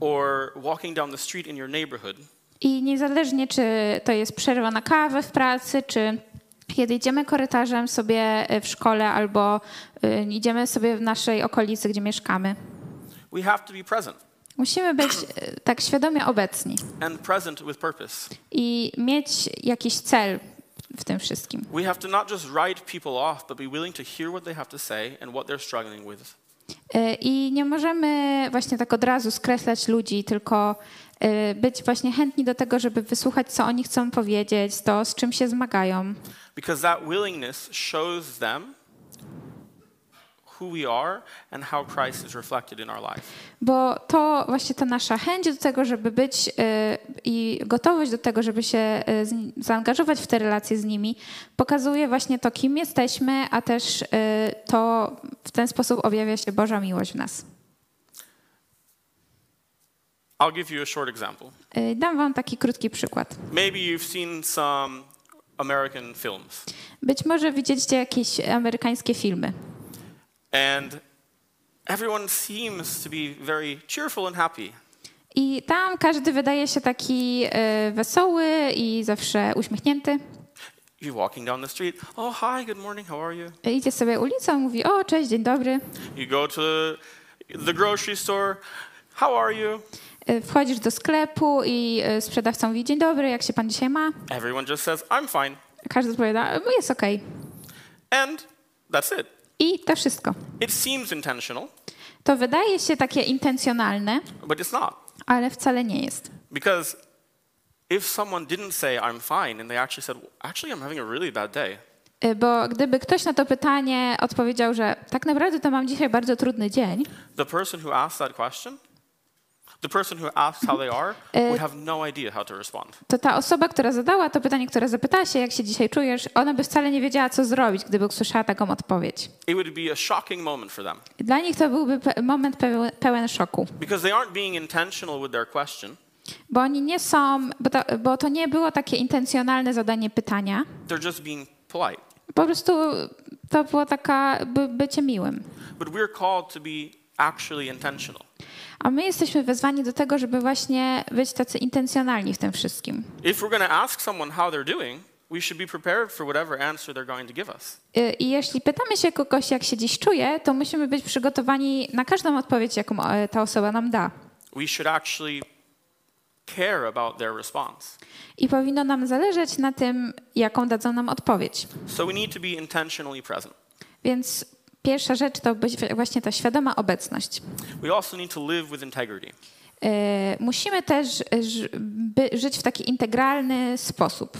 or 0.00 0.52
walking 0.54 0.96
down 0.96 1.10
the 1.10 1.18
street 1.18 1.46
in 1.46 1.56
your 1.56 1.68
neighborhood, 1.68 2.16
I 2.60 2.82
niezależnie, 2.82 3.46
czy 3.46 3.62
to 4.04 4.12
jest 4.12 4.36
przerwa 4.36 4.70
na 4.70 4.82
kawę 4.82 5.22
w 5.22 5.30
pracy, 5.30 5.82
czy 5.82 6.18
kiedy 6.66 6.94
idziemy 6.94 7.24
korytarzem 7.24 7.88
sobie 7.88 8.50
y, 8.56 8.60
w 8.60 8.68
szkole, 8.68 9.08
albo 9.08 9.60
y, 10.04 10.26
idziemy 10.30 10.66
sobie 10.66 10.96
w 10.96 11.00
naszej 11.00 11.42
okolicy, 11.42 11.88
gdzie 11.88 12.00
mieszkamy. 12.00 12.56
Musimy 14.56 14.94
być 14.94 15.12
y, 15.12 15.60
tak 15.64 15.80
świadomie 15.80 16.26
obecni 16.26 16.76
i 18.50 18.92
mieć 18.98 19.28
jakiś 19.62 19.94
cel 19.94 20.40
w 20.96 21.04
tym 21.04 21.18
wszystkim. 21.18 21.64
We 21.72 21.84
have 21.84 21.94
to 21.94 22.08
not 22.08 22.30
just 22.30 22.46
write 22.46 22.80
people 22.92 23.12
off, 23.12 23.46
but 23.48 23.58
be 23.58 23.68
willing 23.68 23.96
to 23.96 24.02
hear 24.18 24.30
what 24.30 24.44
they 24.44 24.54
have 24.54 24.66
to 24.66 24.78
say 24.78 25.18
and 25.20 25.32
what 25.32 25.46
they're 25.46 25.58
struggling 25.58 26.06
with. 26.06 26.45
Y, 26.94 27.14
I 27.20 27.52
nie 27.52 27.64
możemy 27.64 28.48
właśnie 28.50 28.78
tak 28.78 28.92
od 28.92 29.04
razu 29.04 29.30
skreślać 29.30 29.88
ludzi, 29.88 30.24
tylko 30.24 30.76
y, 31.24 31.54
być 31.54 31.82
właśnie 31.84 32.12
chętni 32.12 32.44
do 32.44 32.54
tego, 32.54 32.78
żeby 32.78 33.02
wysłuchać, 33.02 33.52
co 33.52 33.64
oni 33.64 33.84
chcą 33.84 34.10
powiedzieć, 34.10 34.80
to 34.80 35.04
z 35.04 35.14
czym 35.14 35.32
się 35.32 35.48
zmagają. 35.48 36.14
Because 36.56 36.82
that 36.82 37.08
willingness 37.08 37.68
shows 37.72 38.38
them 38.38 38.75
who 40.60 40.70
we 40.70 40.90
are 40.90 41.22
and 41.50 41.64
how 41.64 41.84
Christ 41.84 42.26
is 42.26 42.34
reflected 42.34 42.80
in 42.80 42.90
our 42.90 43.00
life. 43.00 43.20
Bo 43.60 43.98
to 44.08 44.44
właśnie 44.48 44.74
ta 44.74 44.84
nasza 44.84 45.18
chęć 45.18 45.46
do 45.46 45.56
tego, 45.56 45.84
żeby 45.84 46.10
być 46.10 46.48
y, 46.48 46.52
i 47.24 47.60
gotowość 47.66 48.10
do 48.10 48.18
tego, 48.18 48.42
żeby 48.42 48.62
się 48.62 48.78
y, 48.78 49.62
zaangażować 49.62 50.20
w 50.20 50.26
te 50.26 50.38
relacje 50.38 50.76
z 50.78 50.84
nimi, 50.84 51.16
pokazuje 51.56 52.08
właśnie 52.08 52.38
to, 52.38 52.50
kim 52.50 52.76
jesteśmy, 52.76 53.46
a 53.50 53.62
też 53.62 54.02
y, 54.02 54.06
to 54.66 55.10
w 55.44 55.50
ten 55.50 55.68
sposób 55.68 56.04
objawia 56.04 56.36
się 56.36 56.52
Boża 56.52 56.80
miłość 56.80 57.12
w 57.12 57.14
nas. 57.14 57.44
I'll 60.42 60.52
give 60.52 60.70
you 60.70 60.82
a 60.82 60.86
short 60.86 61.08
example. 61.08 61.50
Dam 61.96 62.16
wam 62.16 62.34
taki 62.34 62.56
krótki 62.56 62.90
przykład. 62.90 63.36
Maybe 63.52 63.78
you've 63.78 64.12
seen 64.12 64.42
some 64.42 65.02
American 65.58 66.14
films, 66.14 66.64
Być 67.02 67.24
może 67.24 67.52
widzieliście 67.52 67.96
jakieś 67.96 68.40
amerykańskie 68.40 69.14
filmy. 69.14 69.52
And 70.56 71.00
everyone 71.86 72.28
seems 72.28 73.02
to 73.02 73.10
be 73.10 73.34
very 73.40 73.80
cheerful 73.88 74.26
and 74.26 74.36
happy. 74.36 74.72
I 75.34 75.62
tam 75.62 75.98
każdy 75.98 76.32
wydaje 76.32 76.68
się 76.68 76.80
taki 76.80 77.44
y, 77.88 77.92
wesoły 77.92 78.70
i 78.74 79.04
zawsze 79.04 79.52
uśmiechnięty. 79.56 80.18
You're 81.02 81.14
walking 81.14 81.46
down 81.46 81.62
the 81.62 81.68
street. 81.68 81.96
Oh, 82.16 82.32
hi, 82.40 82.66
good 82.66 82.78
morning, 82.78 83.08
how 83.08 83.20
are 83.24 83.36
you? 83.36 83.46
Y, 83.66 83.70
Idzie 83.72 83.92
sobie 83.92 84.20
ulicą, 84.20 84.58
mówi: 84.58 84.84
O, 84.84 85.04
cześć, 85.04 85.30
dzień 85.30 85.42
dobry. 85.42 85.80
You 86.16 86.28
go 86.28 86.48
to 86.48 86.62
the 87.66 87.74
grocery 87.74 88.16
store. 88.16 88.56
How 89.14 89.38
are 89.40 89.54
you? 89.54 89.80
Y, 90.30 90.40
Wchodzisz 90.40 90.78
do 90.78 90.90
sklepu 90.90 91.62
i 91.64 92.02
sprzedawca 92.20 92.68
mówi: 92.68 92.84
Dzień 92.84 92.98
dobry, 92.98 93.30
jak 93.30 93.42
się 93.42 93.52
pan 93.52 93.70
dzisiaj 93.70 93.90
ma? 93.90 94.10
Everyone 94.30 94.66
just 94.68 94.82
says, 94.82 95.04
I'm 95.04 95.28
fine. 95.28 95.56
Każdy 95.90 96.10
odpowiada: 96.10 96.58
"No, 96.58 96.70
Jest 96.76 96.90
okej. 96.90 97.20
And 98.10 98.46
that's 98.92 99.20
it. 99.20 99.26
I 99.58 99.78
to 99.78 99.96
wszystko. 99.96 100.34
It 100.60 100.72
seems 100.72 101.12
intentional, 101.12 101.68
To 102.24 102.36
wydaje 102.36 102.78
się 102.78 102.96
takie 102.96 103.22
intencjonalne, 103.22 104.20
but 104.46 104.58
it's 104.60 104.72
not. 104.72 104.94
ale 105.26 105.50
wcale 105.50 105.84
nie 105.84 106.04
jest. 106.04 106.30
Because 106.50 106.96
if 107.90 108.06
someone 108.06 108.46
didn't 108.46 108.72
say, 108.72 108.98
I'm 108.98 109.20
fine, 109.20 109.60
and 109.60 109.68
they 109.70 109.78
actually 109.78 110.02
said, 110.02 110.16
actually, 110.40 110.74
I'm 110.76 110.82
having 110.82 110.98
a 111.00 111.04
really 111.04 111.32
bad 111.32 111.52
day, 111.52 111.78
Y, 112.24 112.34
Bo 112.34 112.68
gdyby 112.68 112.98
ktoś 112.98 113.24
na 113.24 113.32
to 113.34 113.46
pytanie 113.46 114.16
odpowiedział, 114.20 114.74
że 114.74 114.96
tak 115.10 115.26
naprawdę 115.26 115.60
to 115.60 115.70
mam 115.70 115.88
dzisiaj 115.88 116.08
bardzo 116.08 116.36
trudny 116.36 116.70
dzień, 116.70 117.04
the 117.36 117.44
person 117.46 117.80
who 117.84 117.94
asked 117.96 118.18
that 118.18 118.36
question, 118.36 118.76
to 122.44 122.56
respond. 122.58 122.98
to 123.06 123.18
ta 123.18 123.36
osoba, 123.36 123.68
która 123.68 123.92
zadała 123.92 124.30
to 124.30 124.40
pytanie, 124.40 124.66
która 124.66 124.88
zapytała 124.88 125.26
się, 125.26 125.38
jak 125.38 125.52
się 125.52 125.64
dzisiaj 125.64 125.90
czujesz, 125.90 126.28
ona 126.34 126.54
by 126.54 126.64
wcale 126.64 126.90
nie 126.90 127.00
wiedziała, 127.00 127.28
co 127.28 127.44
zrobić, 127.44 127.84
gdyby 127.84 128.06
usłyszała 128.06 128.44
taką 128.44 128.70
odpowiedź. 128.70 129.30
It 129.46 129.54
would 129.54 129.70
be 129.74 129.92
a 129.92 129.96
shocking 129.96 130.42
moment 130.42 130.72
for 130.72 130.84
them 130.84 130.96
Dla 131.18 131.40
nich 131.40 131.56
to 131.56 131.68
byłby 131.68 132.00
moment 132.22 132.56
pełen 133.00 133.28
szoku, 133.28 133.66
because 133.80 134.02
they 134.08 134.12
aren't 134.12 134.32
being 134.32 134.54
intentional 134.54 135.20
with 135.20 135.32
their 135.32 135.46
question. 135.50 135.96
bo 136.50 136.60
oni 136.60 136.82
nie 136.82 136.98
są, 136.98 137.50
bo 137.60 137.70
to, 137.70 137.98
bo 137.98 138.16
to 138.16 138.28
nie 138.28 138.48
było 138.48 138.72
takie 138.72 138.96
intencjonalne 138.96 139.74
zadanie 139.74 140.10
pytania. 140.10 140.62
They're 140.88 141.04
just 141.04 141.22
being 141.22 141.48
polite. 141.68 142.02
Po 142.34 142.44
prostu 142.44 142.72
to 143.50 143.64
było 143.64 143.86
taka 143.86 144.38
by, 144.46 144.68
bycie 144.68 145.02
miłym. 145.02 145.42
But 145.78 145.88
we're 145.88 146.18
called 146.18 146.52
to 146.54 146.60
be 146.60 147.05
actually 147.16 147.66
intentional. 147.66 148.22
A 148.78 148.90
my 148.90 149.02
jesteśmy 149.02 149.42
wezwani 149.42 149.82
do 149.82 149.92
tego, 149.92 150.18
żeby 150.18 150.40
właśnie 150.40 151.04
być 151.12 151.32
tacy 151.32 151.58
intencjonalni 151.58 152.34
w 152.34 152.38
tym 152.38 152.52
wszystkim. 152.52 153.04
If 153.24 153.46
we're 153.46 153.50
going 153.50 153.62
to 153.62 153.70
ask 153.70 154.00
someone 154.00 154.32
how 154.32 154.50
they're 154.50 154.64
doing, 154.64 155.02
we 155.30 155.40
should 155.40 155.58
be 155.58 155.66
prepared 155.66 156.12
for 156.12 156.26
whatever 156.26 156.62
answer 156.62 156.94
they're 156.94 157.06
going 157.06 157.28
to 157.28 157.34
give 157.34 157.48
us. 157.48 157.80
Y, 157.96 158.12
I 158.12 158.30
jeśli 158.30 158.60
pytamy 158.60 158.96
się 158.96 159.12
kogoś, 159.12 159.50
jak 159.50 159.64
się 159.64 159.76
dziś 159.76 159.98
czuje, 159.98 160.40
to 160.40 160.54
musimy 160.54 160.88
być 160.88 161.04
przygotowani 161.04 161.88
na 161.92 162.04
każdą 162.04 162.38
odpowiedź, 162.38 162.76
jaką 162.76 163.02
e, 163.02 163.28
ta 163.28 163.42
osoba 163.42 163.72
nam 163.72 163.90
da. 163.90 164.10
We 164.56 164.68
should 164.68 164.86
actually 164.86 165.40
care 166.56 166.86
about 166.86 167.18
their 167.18 167.34
response. 167.36 167.98
I 168.38 168.48
powinno 168.48 168.84
nam 168.84 169.06
zależeć 169.06 169.58
na 169.58 169.72
tym, 169.72 170.12
jaką 170.34 170.68
dadzą 170.68 170.92
nam 170.92 171.08
odpowiedź. 171.08 171.68
So 171.86 172.06
we 172.06 172.12
need 172.12 172.34
to 172.34 172.40
be 172.40 172.48
intentionally 172.48 173.22
present. 173.22 173.54
Więc 174.04 174.55
pierwsza 174.86 175.14
rzecz 175.14 175.40
to 175.40 175.54
być 175.54 175.76
właśnie 175.94 176.22
ta 176.22 176.32
świadoma 176.32 176.76
obecność. 176.76 177.42
E, 179.84 180.36
Musimy 180.40 180.82
też 180.82 181.20
e, 181.20 181.24
by, 181.78 182.30
żyć 182.32 182.58
w 182.58 182.62
taki 182.62 182.88
integralny 182.90 183.78
sposób. 183.78 184.38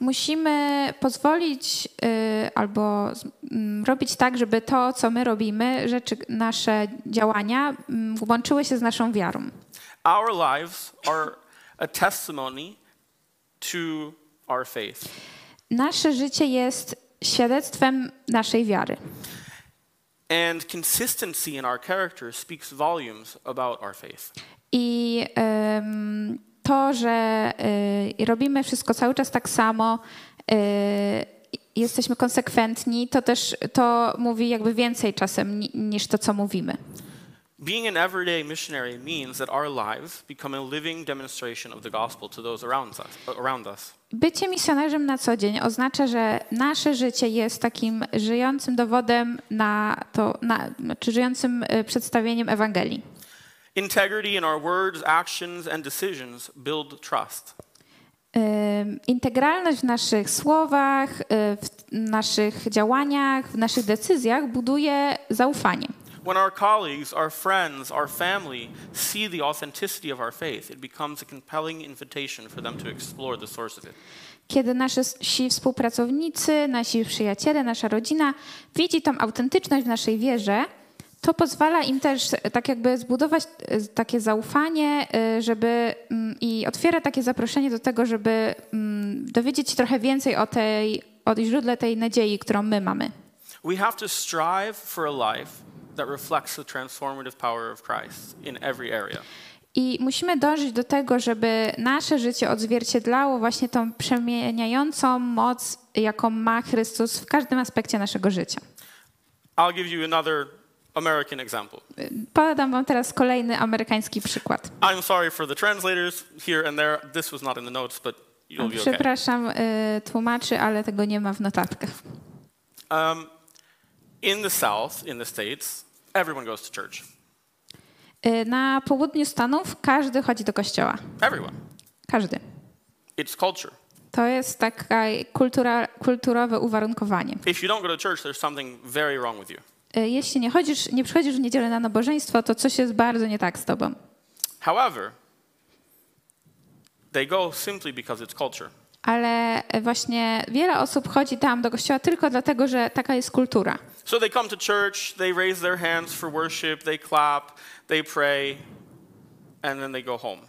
Musimy 0.00 0.94
pozwolić 1.00 1.88
e, 2.02 2.50
albo 2.54 3.10
m, 3.50 3.84
robić 3.84 4.16
tak, 4.16 4.38
żeby 4.38 4.60
to, 4.60 4.92
co 4.92 5.10
my 5.10 5.24
robimy, 5.24 5.88
rzeczy, 5.88 6.16
nasze 6.28 6.86
działania 7.06 7.76
m, 7.88 8.14
łączyły 8.28 8.64
się 8.64 8.78
z 8.78 8.82
naszą 8.82 9.12
wiarą. 9.12 9.50
Our 10.04 10.32
lives 10.32 10.92
are 11.06 11.30
a 11.78 11.86
testimony 11.86 12.74
to 13.60 14.12
our 14.46 14.66
faith. 14.66 15.04
Nasze 15.70 16.12
życie 16.12 16.46
jest 16.46 17.07
świadectwem 17.24 18.10
naszej 18.28 18.64
wiary. 18.64 18.96
And 20.50 20.64
consistency 20.72 21.50
in 21.50 21.64
our 21.64 21.80
character 21.80 22.34
speaks 22.34 22.72
volumes 22.72 23.38
about 23.44 23.82
our 23.82 23.96
faith. 23.96 24.32
I 24.72 25.26
em, 25.34 26.38
to, 26.62 26.94
że 26.94 27.52
y, 28.20 28.24
robimy 28.24 28.64
wszystko 28.64 28.94
cały 28.94 29.14
czas 29.14 29.30
tak 29.30 29.48
samo, 29.48 29.98
y, 30.52 30.54
jesteśmy 31.76 32.16
konsekwentni, 32.16 33.08
to 33.08 33.22
też 33.22 33.56
to 33.72 34.14
mówi 34.18 34.48
jakby 34.48 34.74
więcej 34.74 35.14
czasem 35.14 35.60
ni- 35.60 35.70
niż 35.74 36.06
to, 36.06 36.18
co 36.18 36.34
mówimy. 36.34 36.76
Being 37.60 37.88
an 37.88 37.96
everyday 37.96 38.44
missionary 38.44 38.98
means 38.98 39.38
that 39.38 39.50
our 39.50 39.68
lives 39.68 40.22
become 40.28 40.54
a 40.54 40.60
living 40.60 41.04
demonstration 41.04 41.72
of 41.72 41.82
the 41.82 41.90
gospel 41.90 42.28
to 42.28 42.42
those 42.42 42.66
around 42.66 42.90
us. 42.90 43.36
Around 43.38 43.66
us. 43.66 43.94
Bycie 44.12 44.48
misjonarzem 44.48 45.06
na 45.06 45.18
co 45.18 45.36
dzień 45.36 45.60
oznacza, 45.60 46.06
że 46.06 46.40
nasze 46.52 46.94
życie 46.94 47.28
jest 47.28 47.62
takim 47.62 48.04
żyjącym 48.12 48.76
dowodem 48.76 49.38
na 49.50 50.00
to, 50.12 50.38
na, 50.42 50.70
czy 50.98 51.12
żyjącym 51.12 51.62
y, 51.62 51.84
przedstawieniem 51.84 52.48
Ewangelii. 52.48 53.02
Integrity 53.76 54.28
in 54.28 54.44
our 54.44 54.62
words, 54.62 55.02
actions, 55.06 55.68
and 55.68 55.84
decisions 55.84 56.50
build 56.56 57.00
trust. 57.00 57.54
Integralność 59.06 59.78
w 59.80 59.84
naszych 59.84 60.30
słowach, 60.30 61.20
y, 61.20 61.24
w 61.56 61.70
naszych 61.92 62.68
działaniach, 62.68 63.48
w 63.48 63.58
naszych 63.58 63.84
decyzjach 63.84 64.48
buduje 64.48 65.18
zaufanie. 65.30 65.86
When 66.28 66.36
our 66.36 66.50
colleagues, 66.50 67.14
our 67.14 67.30
friends, 67.30 67.90
our 67.90 68.08
family 68.08 68.68
see 68.92 69.28
the 69.28 69.40
authenticity 69.42 70.10
of 70.12 70.20
our 70.20 70.32
faith, 70.32 70.70
it 70.70 70.78
becomes 70.80 71.22
a 71.22 71.24
compelling 71.24 71.80
invitation 71.80 72.48
for 72.48 72.60
them 72.62 72.76
to 72.78 72.88
explore 72.88 73.38
the 73.38 73.46
source 73.46 73.78
of 73.78 73.84
it. 73.84 73.94
Kiedy 74.48 74.74
nasi 74.74 75.50
współpracownicy, 75.50 76.68
nasi 76.68 77.04
przyjaciele, 77.04 77.64
nasza 77.64 77.88
rodzina 77.88 78.34
widzi 78.76 79.02
tą 79.02 79.18
autentyczność 79.18 79.84
w 79.84 79.88
naszej 79.88 80.18
wierze, 80.18 80.64
to 81.20 81.34
pozwala 81.34 81.82
im 81.82 82.00
też 82.00 82.30
tak 82.52 82.68
jakby 82.68 82.98
zbudować 82.98 83.44
e, 83.44 83.80
takie 83.80 84.20
zaufanie, 84.20 85.06
e, 85.14 85.42
żeby 85.42 85.94
mm, 86.10 86.36
i 86.40 86.66
otwiera 86.66 87.00
takie 87.00 87.22
zaproszenie 87.22 87.70
do 87.70 87.78
tego, 87.78 88.06
żeby 88.06 88.54
mm, 88.72 89.26
dowiedzieć 89.32 89.70
się 89.70 89.76
trochę 89.76 89.98
więcej 89.98 90.36
o 90.36 90.46
tej, 90.46 91.02
o 91.24 91.34
źródle 91.36 91.76
tej 91.76 91.96
nadziei, 91.96 92.38
którą 92.38 92.62
my 92.62 92.80
mamy. 92.80 93.10
We 93.64 93.76
have 93.76 93.92
to 93.92 94.08
strive 94.08 94.74
for 94.74 95.06
a 95.06 95.34
life 95.34 95.68
that 95.98 96.08
reflects 96.08 96.56
the 96.56 96.64
transformative 96.64 97.36
power 97.36 97.72
of 97.72 97.82
Christ 97.82 98.36
in 98.44 98.58
every 98.62 98.92
area. 98.92 99.20
I 99.74 99.98
musimy 100.00 100.36
dążyć 100.36 100.72
do 100.72 100.84
tego, 100.84 101.18
żeby 101.18 101.72
nasze 101.78 102.18
życie 102.18 102.50
odzwierciedlało 102.50 103.38
właśnie 103.38 103.68
tą 103.68 103.92
przemieniającą 103.92 105.18
moc, 105.18 105.78
jaką 105.94 106.30
ma 106.30 106.62
Chrystus 106.62 107.20
w 107.20 107.26
każdym 107.26 107.58
aspekcie 107.58 107.98
naszego 107.98 108.30
życia. 108.30 108.60
I'll 109.56 109.74
give 109.74 109.86
you 109.86 110.04
another 110.04 110.46
American 110.94 111.40
example. 111.40 111.80
Podam 112.32 112.70
wam 112.70 112.84
teraz 112.84 113.12
kolejny 113.12 113.58
amerykański 113.58 114.20
przykład. 114.20 114.70
I'm 114.80 115.02
sorry 115.02 115.30
for 115.30 115.48
the 115.48 115.54
translators 115.54 116.24
here 116.46 116.68
and 116.68 116.78
there. 116.78 116.98
This 117.12 117.30
was 117.30 117.42
not 117.42 117.58
in 117.58 117.64
the 117.64 117.70
notes, 117.70 118.00
but 118.00 118.16
you'll 118.50 118.68
be 118.68 118.80
okay. 118.80 118.92
Przepraszam 118.92 119.46
y, 119.46 119.54
tłumaczy, 120.12 120.60
ale 120.60 120.84
tego 120.84 121.04
nie 121.04 121.20
ma 121.20 121.32
w 121.32 121.40
notatkach. 121.40 121.90
Um, 122.90 123.26
in 124.22 124.42
the 124.42 124.50
South, 124.50 125.06
in 125.06 125.18
the 125.18 125.24
States, 125.24 125.84
everyone 126.18 126.46
goes 126.46 126.70
to 126.70 126.82
church. 126.82 127.02
Y, 128.26 128.44
na 128.44 128.80
południu 128.80 129.26
Stanów 129.26 129.76
każdy 129.80 130.22
chodzi 130.22 130.44
do 130.44 130.52
kościoła. 130.52 130.98
Everyone. 131.20 131.52
Każdy. 132.08 132.40
It's 133.18 133.36
culture. 133.36 133.70
To 134.10 134.26
jest 134.26 134.58
takie 134.58 135.24
kultura, 135.32 135.86
kulturowe 135.86 136.60
uwarunkowanie. 136.60 137.34
If 137.46 137.66
you 137.66 137.72
don't 137.72 137.82
go 137.82 137.96
to 137.96 138.08
church, 138.08 138.22
there's 138.22 138.38
something 138.38 138.80
very 138.84 139.18
wrong 139.18 139.38
with 139.38 139.50
you. 139.50 139.58
Y, 140.02 140.08
jeśli 140.08 140.40
nie 140.40 140.50
chodzisz, 140.50 140.92
nie 140.92 141.04
przychodzisz 141.04 141.36
w 141.36 141.40
niedzielę 141.40 141.70
na 141.70 141.80
nabożeństwo, 141.80 142.42
to 142.42 142.54
coś 142.54 142.78
jest 142.78 142.92
bardzo 142.92 143.26
nie 143.26 143.38
tak 143.38 143.58
z 143.58 143.64
tobą. 143.64 143.94
However, 144.60 145.10
they 147.12 147.26
go 147.26 147.52
simply 147.52 147.92
because 147.92 148.24
it's 148.24 148.34
culture. 148.34 148.70
Ale 149.02 149.62
y, 149.76 149.80
właśnie 149.80 150.44
wiele 150.48 150.78
osób 150.78 151.08
chodzi 151.08 151.38
tam 151.38 151.62
do 151.62 151.70
kościoła 151.70 151.98
tylko 151.98 152.30
dlatego, 152.30 152.68
że 152.68 152.90
taka 152.90 153.14
jest 153.14 153.30
kultura. 153.30 153.78
So 154.04 154.20
they 154.20 154.30
come 154.30 154.48
to 154.48 154.56
church, 154.56 155.14
they 155.16 155.32
raise 155.32 155.60
their 155.60 155.78
hands 155.78 156.14
for 156.14 156.32
worship, 156.32 156.82
they 156.82 156.98
clap, 156.98 157.52
they 157.86 158.04
pray, 158.04 158.56
and 159.62 159.80
then 159.80 159.92
they 159.92 160.02
go 160.02 160.18
home. 160.18 160.42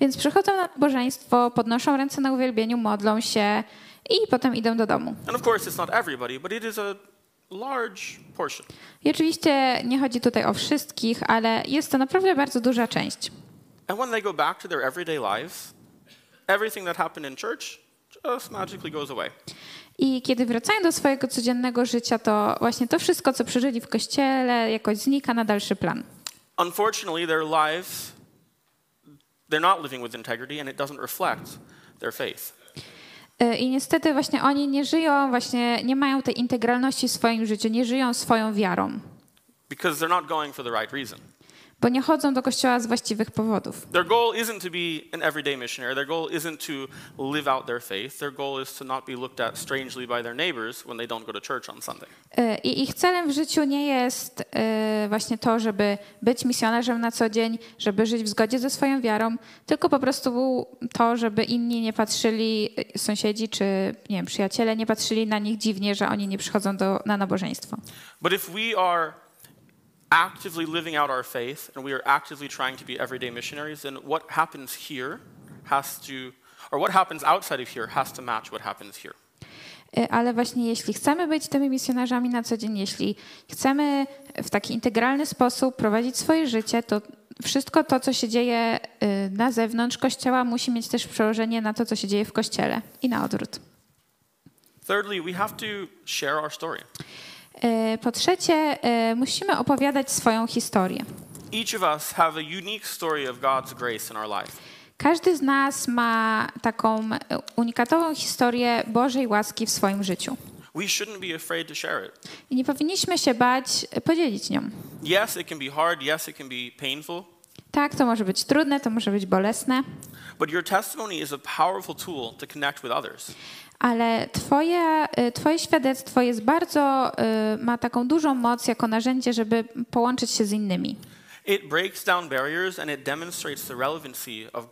Więc 0.00 0.16
przychodzą 0.16 0.56
na 0.56 0.62
nabożeństwo, 0.62 1.50
podnoszą 1.50 1.96
ręce 1.96 2.20
na 2.20 2.32
uwielbieniu, 2.32 2.78
modlą 2.78 3.20
się 3.20 3.64
i 4.10 4.26
potem 4.30 4.56
idą 4.56 4.76
do 4.76 4.86
domu. 4.86 5.14
And 5.26 5.36
of 5.36 5.46
course, 5.46 5.70
it's 5.70 5.78
not 5.78 5.90
everybody, 5.90 6.40
but 6.40 6.52
it 6.52 6.64
is 6.64 6.78
a 6.78 6.94
large 7.50 8.02
portion. 8.36 8.66
I 9.04 9.10
oczywiście 9.10 9.82
nie 9.84 9.98
chodzi 9.98 10.20
tutaj 10.20 10.44
o 10.44 10.54
wszystkich, 10.54 11.30
ale 11.30 11.62
jest 11.66 11.92
to 11.92 11.98
naprawdę 11.98 12.34
bardzo 12.34 12.60
duża 12.60 12.88
część. 12.88 13.30
And 13.88 13.98
when 13.98 14.10
they 14.10 14.22
go 14.22 14.34
back 14.34 14.62
to 14.62 14.68
their 14.68 14.80
everyday 14.80 15.18
lives, 15.18 15.74
everything 16.54 16.86
that 16.86 16.96
happened 16.96 17.26
in 17.30 17.36
church 17.36 17.80
just 18.24 18.50
magically 18.50 18.90
goes 18.90 19.10
away. 19.10 19.30
I 19.98 20.22
kiedy 20.22 20.46
wracają 20.46 20.82
do 20.82 20.92
swojego 20.92 21.28
codziennego 21.28 21.86
życia, 21.86 22.18
to 22.18 22.56
właśnie 22.60 22.88
to 22.88 22.98
wszystko, 22.98 23.32
co 23.32 23.44
przeżyli 23.44 23.80
w 23.80 23.88
kościele, 23.88 24.72
jakoś 24.72 24.98
znika 24.98 25.34
na 25.34 25.44
dalszy 25.44 25.76
plan. 25.76 26.04
Unfortunately, 26.58 27.26
their 27.26 27.44
lives, 27.44 28.12
they're 29.50 29.60
not 29.60 29.82
living 29.82 30.02
with 30.02 30.14
integrity 30.14 30.60
and 30.60 30.70
it 30.70 30.76
doesn't 30.76 31.00
reflect 31.00 31.58
their 32.00 32.14
faith. 32.14 32.52
Y, 33.42 33.56
I 33.56 33.70
niestety 33.70 34.12
właśnie 34.12 34.42
oni 34.42 34.68
nie 34.68 34.84
żyją, 34.84 35.30
właśnie 35.30 35.84
nie 35.84 35.96
mają 35.96 36.22
tej 36.22 36.40
integralności 36.40 37.08
w 37.08 37.12
swoim 37.12 37.46
życiu, 37.46 37.68
nie 37.68 37.84
żyją 37.84 38.14
swoją 38.14 38.54
wiarą, 38.54 39.00
Because 39.68 39.98
they're 40.00 40.08
not 40.08 40.26
going 40.26 40.54
for 40.54 40.64
the 40.64 40.70
right 40.70 40.92
reason. 40.92 41.18
Bo 41.82 41.88
nie 41.88 42.02
chodzą 42.02 42.34
do 42.34 42.42
kościoła 42.42 42.80
z 42.80 42.86
właściwych 42.86 43.30
powodów. 43.30 43.86
Their 43.92 44.06
goal 44.06 44.34
isn't 44.34 44.60
to 44.60 44.70
be 44.70 45.16
an 45.16 45.22
everyday 45.22 45.56
missionary. 45.56 45.94
Their 45.94 46.06
goal 46.06 46.30
isn't 46.30 46.56
to 46.66 46.72
live 47.32 47.48
out 47.48 47.66
their 47.66 47.82
faith. 47.82 48.18
Their 48.18 48.32
goal 48.32 48.62
is 48.62 48.74
to 48.74 48.84
not 48.84 49.06
be 49.06 49.12
looked 49.12 49.40
at 49.40 49.58
strangely 49.58 50.06
by 50.06 50.22
their 50.22 50.36
neighbors 50.36 50.86
when 50.86 50.98
they 50.98 51.08
don't 51.08 51.24
go 51.26 51.32
to 51.32 51.40
church 51.40 51.68
on 51.68 51.82
Sunday. 51.82 52.08
Y, 52.38 52.58
I 52.64 52.82
ich 52.82 52.94
celem 52.94 53.28
w 53.28 53.32
życiu 53.32 53.64
nie 53.64 53.86
jest 53.86 54.40
y, 54.40 55.08
właśnie 55.08 55.38
to, 55.38 55.58
żeby 55.58 55.98
być 56.22 56.44
misjonarzem 56.44 57.00
na 57.00 57.10
co 57.10 57.28
dzień, 57.28 57.58
żeby 57.78 58.06
żyć 58.06 58.22
w 58.22 58.28
zgodzie 58.28 58.58
ze 58.58 58.70
swoją 58.70 59.00
wiarą, 59.00 59.36
tylko 59.66 59.88
po 59.88 59.98
prostu 59.98 60.66
to, 60.92 61.16
żeby 61.16 61.44
inni 61.44 61.80
nie 61.80 61.92
patrzyli, 61.92 62.68
y, 62.96 62.98
sąsiedzi 62.98 63.48
czy 63.48 63.64
nie 64.10 64.16
wiem, 64.16 64.26
przyjaciele 64.26 64.76
nie 64.76 64.86
patrzyli 64.86 65.26
na 65.26 65.38
nich 65.38 65.58
dziwnie, 65.58 65.94
że 65.94 66.08
oni 66.08 66.28
nie 66.28 66.38
przychodzą 66.38 66.76
do, 66.76 67.00
na 67.06 67.16
nabożeństwo. 67.16 67.76
But 68.20 68.32
if 68.32 68.52
we 68.52 68.78
are 68.80 69.12
actively 70.12 70.66
living 70.66 70.96
out 70.96 71.10
our 71.10 71.24
faith 71.24 71.70
and 71.74 71.84
we 71.84 71.92
are 71.92 72.02
actively 72.04 72.48
trying 72.48 72.78
to 72.78 72.84
be 72.84 73.00
everyday 73.00 73.30
missionaries, 73.30 73.80
then 73.80 73.96
what 73.96 74.22
happens 74.28 74.88
here 74.88 75.18
has 75.64 75.98
to, 76.00 76.32
or 76.70 76.78
what 76.78 76.90
happens 76.90 77.24
outside 77.24 77.62
of 77.62 77.68
here 77.68 77.86
has 77.86 78.12
to 78.12 78.22
match 78.22 78.50
what 78.52 78.62
happens 78.62 78.96
here. 78.96 79.14
Ale 80.10 80.34
właśnie 80.34 80.68
jeśli 80.68 80.94
chcemy 80.94 81.28
być 81.28 81.48
tymi 81.48 81.70
misjonarzami 81.70 82.28
na 82.28 82.42
co 82.42 82.56
dzień, 82.56 82.78
jeśli 82.78 83.16
chcemy 83.50 84.06
w 84.42 84.50
taki 84.50 84.74
integralny 84.74 85.26
sposób 85.26 85.76
prowadzić 85.76 86.16
swoje 86.16 86.46
życie, 86.46 86.82
to 86.82 87.02
wszystko 87.42 87.84
to, 87.84 88.00
co 88.00 88.12
się 88.12 88.28
dzieje 88.28 88.80
na 89.30 89.52
zewnątrz 89.52 89.98
kościoła, 89.98 90.44
musi 90.44 90.70
mieć 90.70 90.88
też 90.88 91.06
przełożenie 91.06 91.60
na 91.60 91.74
to, 91.74 91.86
co 91.86 91.96
się 91.96 92.08
dzieje 92.08 92.24
w 92.24 92.32
kościele 92.32 92.82
i 93.02 93.08
na 93.08 93.24
odwrót. 93.24 93.60
Thirdly, 94.86 95.22
we 95.22 95.32
have 95.32 95.50
to 95.56 95.66
share 96.04 96.38
our 96.38 96.52
story. 96.52 96.80
E, 97.54 97.98
Po 97.98 98.12
trzecie, 98.12 98.54
e, 98.82 99.14
musimy 99.14 99.58
opowiadać 99.58 100.10
swoją 100.10 100.46
historię. 100.46 101.04
Each 101.54 101.74
of 101.82 101.96
us 101.96 102.12
have 102.12 102.36
a 102.40 102.42
unique 102.58 102.86
story 102.86 103.30
of 103.30 103.40
God's 103.40 103.74
grace 103.74 104.10
in 104.14 104.16
our 104.16 104.28
life. 104.42 104.56
Każdy 104.96 105.36
z 105.36 105.42
nas 105.42 105.88
ma 105.88 106.48
taką 106.62 107.00
e, 107.12 107.18
unikatową 107.56 108.14
historię 108.14 108.84
Bożej 108.86 109.26
łaski 109.26 109.66
w 109.66 109.70
swoim 109.70 110.02
życiu. 110.04 110.36
We 110.74 110.84
shouldn't 110.84 111.20
be 111.28 111.34
afraid 111.34 111.68
to 111.68 111.74
share 111.74 112.06
it. 112.06 112.12
I 112.50 112.56
nie 112.56 112.64
powinniśmy 112.64 113.18
się 113.18 113.34
bać 113.34 113.86
podzielić 114.04 114.50
nią. 114.50 114.70
Yes, 115.04 115.36
it 115.36 115.48
can 115.48 115.58
be 115.58 115.70
hard. 115.70 116.02
Yes, 116.02 116.28
it 116.28 116.36
can 116.36 116.48
be 116.48 116.70
painful. 116.80 117.22
Tak, 117.70 117.94
to 117.94 118.06
może 118.06 118.24
być 118.24 118.44
trudne, 118.44 118.80
to 118.80 118.90
może 118.90 119.10
być 119.10 119.26
bolesne, 119.26 119.82
But 120.38 120.50
your 120.50 120.64
testimony 120.64 121.14
is 121.14 121.32
a 121.32 121.38
powerful 121.38 121.94
tool 121.94 122.34
to 122.38 122.46
connect 122.46 122.82
with 122.82 122.92
others. 122.92 123.34
Ale 123.82 124.28
twoje, 124.32 124.80
e, 125.10 125.32
twoje 125.32 125.58
świadectwo 125.58 126.22
jest 126.22 126.42
bardzo, 126.42 127.12
e, 127.18 127.58
ma 127.60 127.78
taką 127.78 128.08
dużą 128.08 128.34
moc 128.34 128.66
jako 128.66 128.88
narzędzie, 128.88 129.32
żeby 129.32 129.64
połączyć 129.90 130.30
się 130.30 130.44
z 130.44 130.52
innymi. 130.52 130.96
It 131.46 131.68
breaks 131.68 132.04
down 132.04 132.28
barriers 132.28 132.78
and 132.78 132.90
it 132.90 133.02
demonstrates 133.02 133.66
the 133.66 133.74
relevancy 133.74 134.52
of 134.52 134.64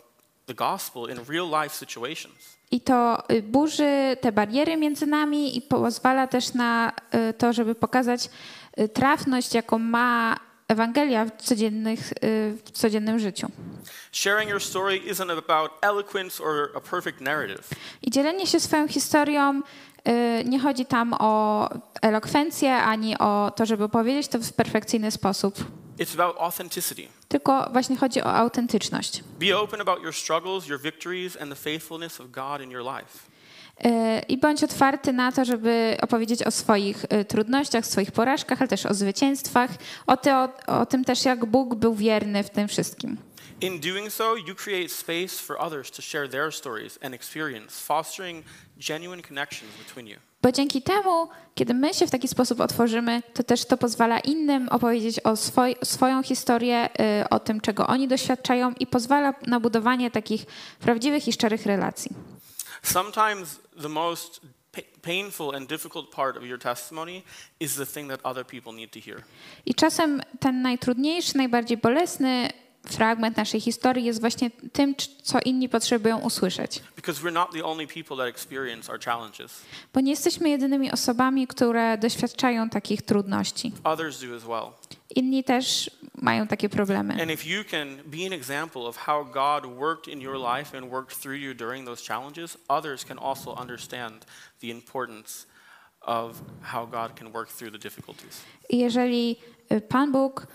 the 0.47 0.55
gospel 0.55 1.11
in 1.11 1.19
real 1.29 1.63
life 1.63 1.77
situations. 1.77 2.59
I 2.71 2.81
to 2.81 3.23
y, 3.31 3.43
burzy 3.43 4.17
te 4.21 4.33
bariery 4.33 4.77
między 4.77 5.07
nami 5.07 5.57
i 5.57 5.63
pozwala 5.63 6.27
też 6.27 6.55
na 6.55 6.93
y, 7.31 7.35
to, 7.35 7.53
żeby 7.53 7.75
pokazać 7.75 8.31
y, 8.81 8.89
trafność, 8.89 9.55
jaką 9.55 9.79
ma 9.79 10.37
Ewangelia 10.71 11.25
w, 11.25 11.31
codziennych, 11.43 12.13
y, 12.13 12.57
w 12.65 12.71
codziennym 12.71 13.19
życiu. 13.19 13.49
Sharing 14.13 14.51
your 14.51 14.63
story 14.63 14.99
isn't 14.99 15.31
about 15.39 15.71
eloquence 15.83 16.43
or 16.45 16.71
a 16.77 16.81
perfect 16.81 17.21
narrative. 17.21 17.69
I 18.03 18.11
dzielenie 18.11 18.47
się 18.47 18.61
swoją 18.61 18.89
historią 18.89 19.63
y, 20.09 20.45
nie 20.45 20.59
chodzi 20.61 20.87
tam 20.87 21.15
o 21.19 21.69
elokwencję 22.03 22.77
ani 22.77 23.19
o 23.19 23.53
to, 23.57 23.67
żeby 23.67 23.85
opowiedzieć 23.85 24.29
to 24.29 24.39
w 24.39 24.53
perfekcyjny 24.53 25.11
sposób, 25.11 25.55
It's 25.99 26.15
about 26.21 26.37
authenticity. 26.39 27.09
tylko 27.29 27.69
właśnie 27.73 27.97
chodzi 27.97 28.23
o 28.23 28.35
autentyczność. 28.37 29.23
Be 29.41 29.59
open 29.59 29.81
about 29.81 30.03
your 30.03 30.15
struggles, 30.15 30.67
your 30.67 30.81
victories, 30.81 31.37
and 31.41 31.51
the 31.51 31.57
faithfulness 31.57 32.21
of 32.21 32.31
God 32.31 32.61
in 32.61 32.71
your 32.71 32.85
life. 32.85 33.30
I 34.29 34.39
bądź 34.39 34.65
otwarty 34.65 35.13
na 35.13 35.33
to, 35.33 35.45
żeby 35.45 35.97
opowiedzieć 36.03 36.43
o 36.43 36.51
swoich 36.51 37.05
y, 37.05 37.25
trudnościach, 37.25 37.87
swoich 37.87 38.13
porażkach, 38.13 38.61
ale 38.61 38.69
też 38.69 38.87
o 38.87 38.95
zwycięstwach, 38.95 39.71
o, 40.07 40.17
ty, 40.17 40.35
o, 40.35 40.49
o 40.67 40.87
tym 40.87 41.05
też, 41.05 41.25
jak 41.25 41.47
Bóg 41.47 41.75
był 41.75 41.95
wierny 41.95 42.43
w 42.43 42.51
tym 42.51 42.69
wszystkim. 42.69 43.17
In 43.61 43.81
doing 43.81 44.13
so, 44.13 44.37
you 44.37 44.55
create 44.55 44.89
space 44.89 45.29
for 45.29 45.57
others 45.61 45.91
to 45.91 46.03
share 46.03 46.29
their 46.29 46.53
stories 46.53 46.99
and 47.03 47.15
experience, 47.15 47.81
fostering 47.87 48.45
genuine 48.89 49.23
connections 49.23 49.73
between 49.79 50.07
you. 50.07 50.17
Bo 50.43 50.53
dzięki 50.53 50.83
temu, 50.83 51.29
kiedy 51.55 51.75
my 51.75 51.95
się 51.95 52.07
w 52.07 52.11
taki 52.11 52.29
sposób 52.29 52.61
otworzymy, 52.61 53.23
to 53.35 53.43
też 53.43 53.65
to 53.65 53.77
pozwala 53.77 54.21
innym 54.21 54.69
opowiedzieć 54.69 55.21
o 55.21 55.37
swoj, 55.37 55.77
swoją 55.85 56.23
historię, 56.23 56.89
y, 57.23 57.29
o 57.29 57.41
tym, 57.41 57.61
czego 57.61 57.87
oni 57.87 58.09
doświadczają 58.09 58.73
i 58.81 58.87
pozwala 58.87 59.35
na 59.47 59.61
budowanie 59.61 60.11
takich 60.11 60.47
prawdziwych 60.79 61.29
i 61.29 61.33
szczerych 61.33 61.67
relacji. 61.67 62.11
Sometimes 62.83 63.61
the 63.83 63.89
most 63.89 64.41
pa- 64.73 64.83
painful 65.03 65.57
and 65.57 65.69
difficult 65.69 66.11
part 66.11 66.37
of 66.37 66.43
your 66.43 66.59
testimony 66.59 67.23
is 67.61 67.75
the 67.75 67.87
thing 67.87 68.09
that 68.09 68.21
other 68.25 68.45
people 68.45 68.73
need 68.73 68.91
to 68.93 69.01
hear. 69.01 69.23
I 69.67 69.75
czasem 69.75 70.21
ten 70.41 70.63
najtrudniejszy, 70.63 71.39
najbardziej 71.39 71.77
bolesny 71.77 72.51
fragment 72.89 73.37
naszej 73.37 73.61
historii 73.61 74.05
jest 74.05 74.21
właśnie 74.21 74.51
tym, 74.73 74.95
co 75.23 75.39
inni 75.45 75.69
potrzebują 75.69 76.19
usłyszeć. 76.19 76.83
Because 76.97 77.23
we're 77.23 77.33
not 77.33 77.53
the 77.53 77.65
only 77.65 77.87
people 77.87 78.17
that 78.17 78.27
experience 78.27 78.93
our 78.93 79.01
challenges. 79.01 79.63
Bo 79.95 80.01
nie 80.01 80.11
jesteśmy 80.11 80.51
jedynymi 80.51 80.93
osobami, 80.93 81.47
które 81.47 81.99
doświadczają 81.99 82.69
takich 82.69 83.03
trudności. 83.03 83.73
Others 83.85 84.21
do 84.21 84.37
as 84.37 84.45
well. 84.45 84.73
Inni 85.17 85.45
też 85.45 85.91
mają 86.15 86.47
takie 86.47 86.69
problemy. 86.69 87.23
And 87.23 87.31
if 87.31 87.49
you 87.49 87.65
can 87.71 87.97
be 88.07 88.27
an 88.27 88.33
example 88.33 88.83
of 88.83 88.97
how 88.97 89.25
God 89.25 89.79
worked 89.79 90.09
in 90.09 90.21
your 90.21 90.37
life 90.57 90.79
and 90.79 90.91
worked 90.91 91.21
through 91.21 91.39
you 91.39 91.55
during 91.55 91.87
those 91.87 92.07
challenges, 92.07 92.59
others 92.69 93.05
can 93.05 93.19
also 93.19 93.57
understand 93.63 94.27
the 94.61 94.69
importance 94.69 95.47
of 96.01 96.43
how 96.63 96.87
God 96.87 97.19
can 97.19 97.33
work 97.33 97.49
through 97.49 97.73
the 97.73 97.89
difficulties. 97.89 98.43
I 98.69 98.79
jeżeli 98.79 99.37
y, 99.71 99.81
Pan 99.81 100.13
Bóg 100.13 100.47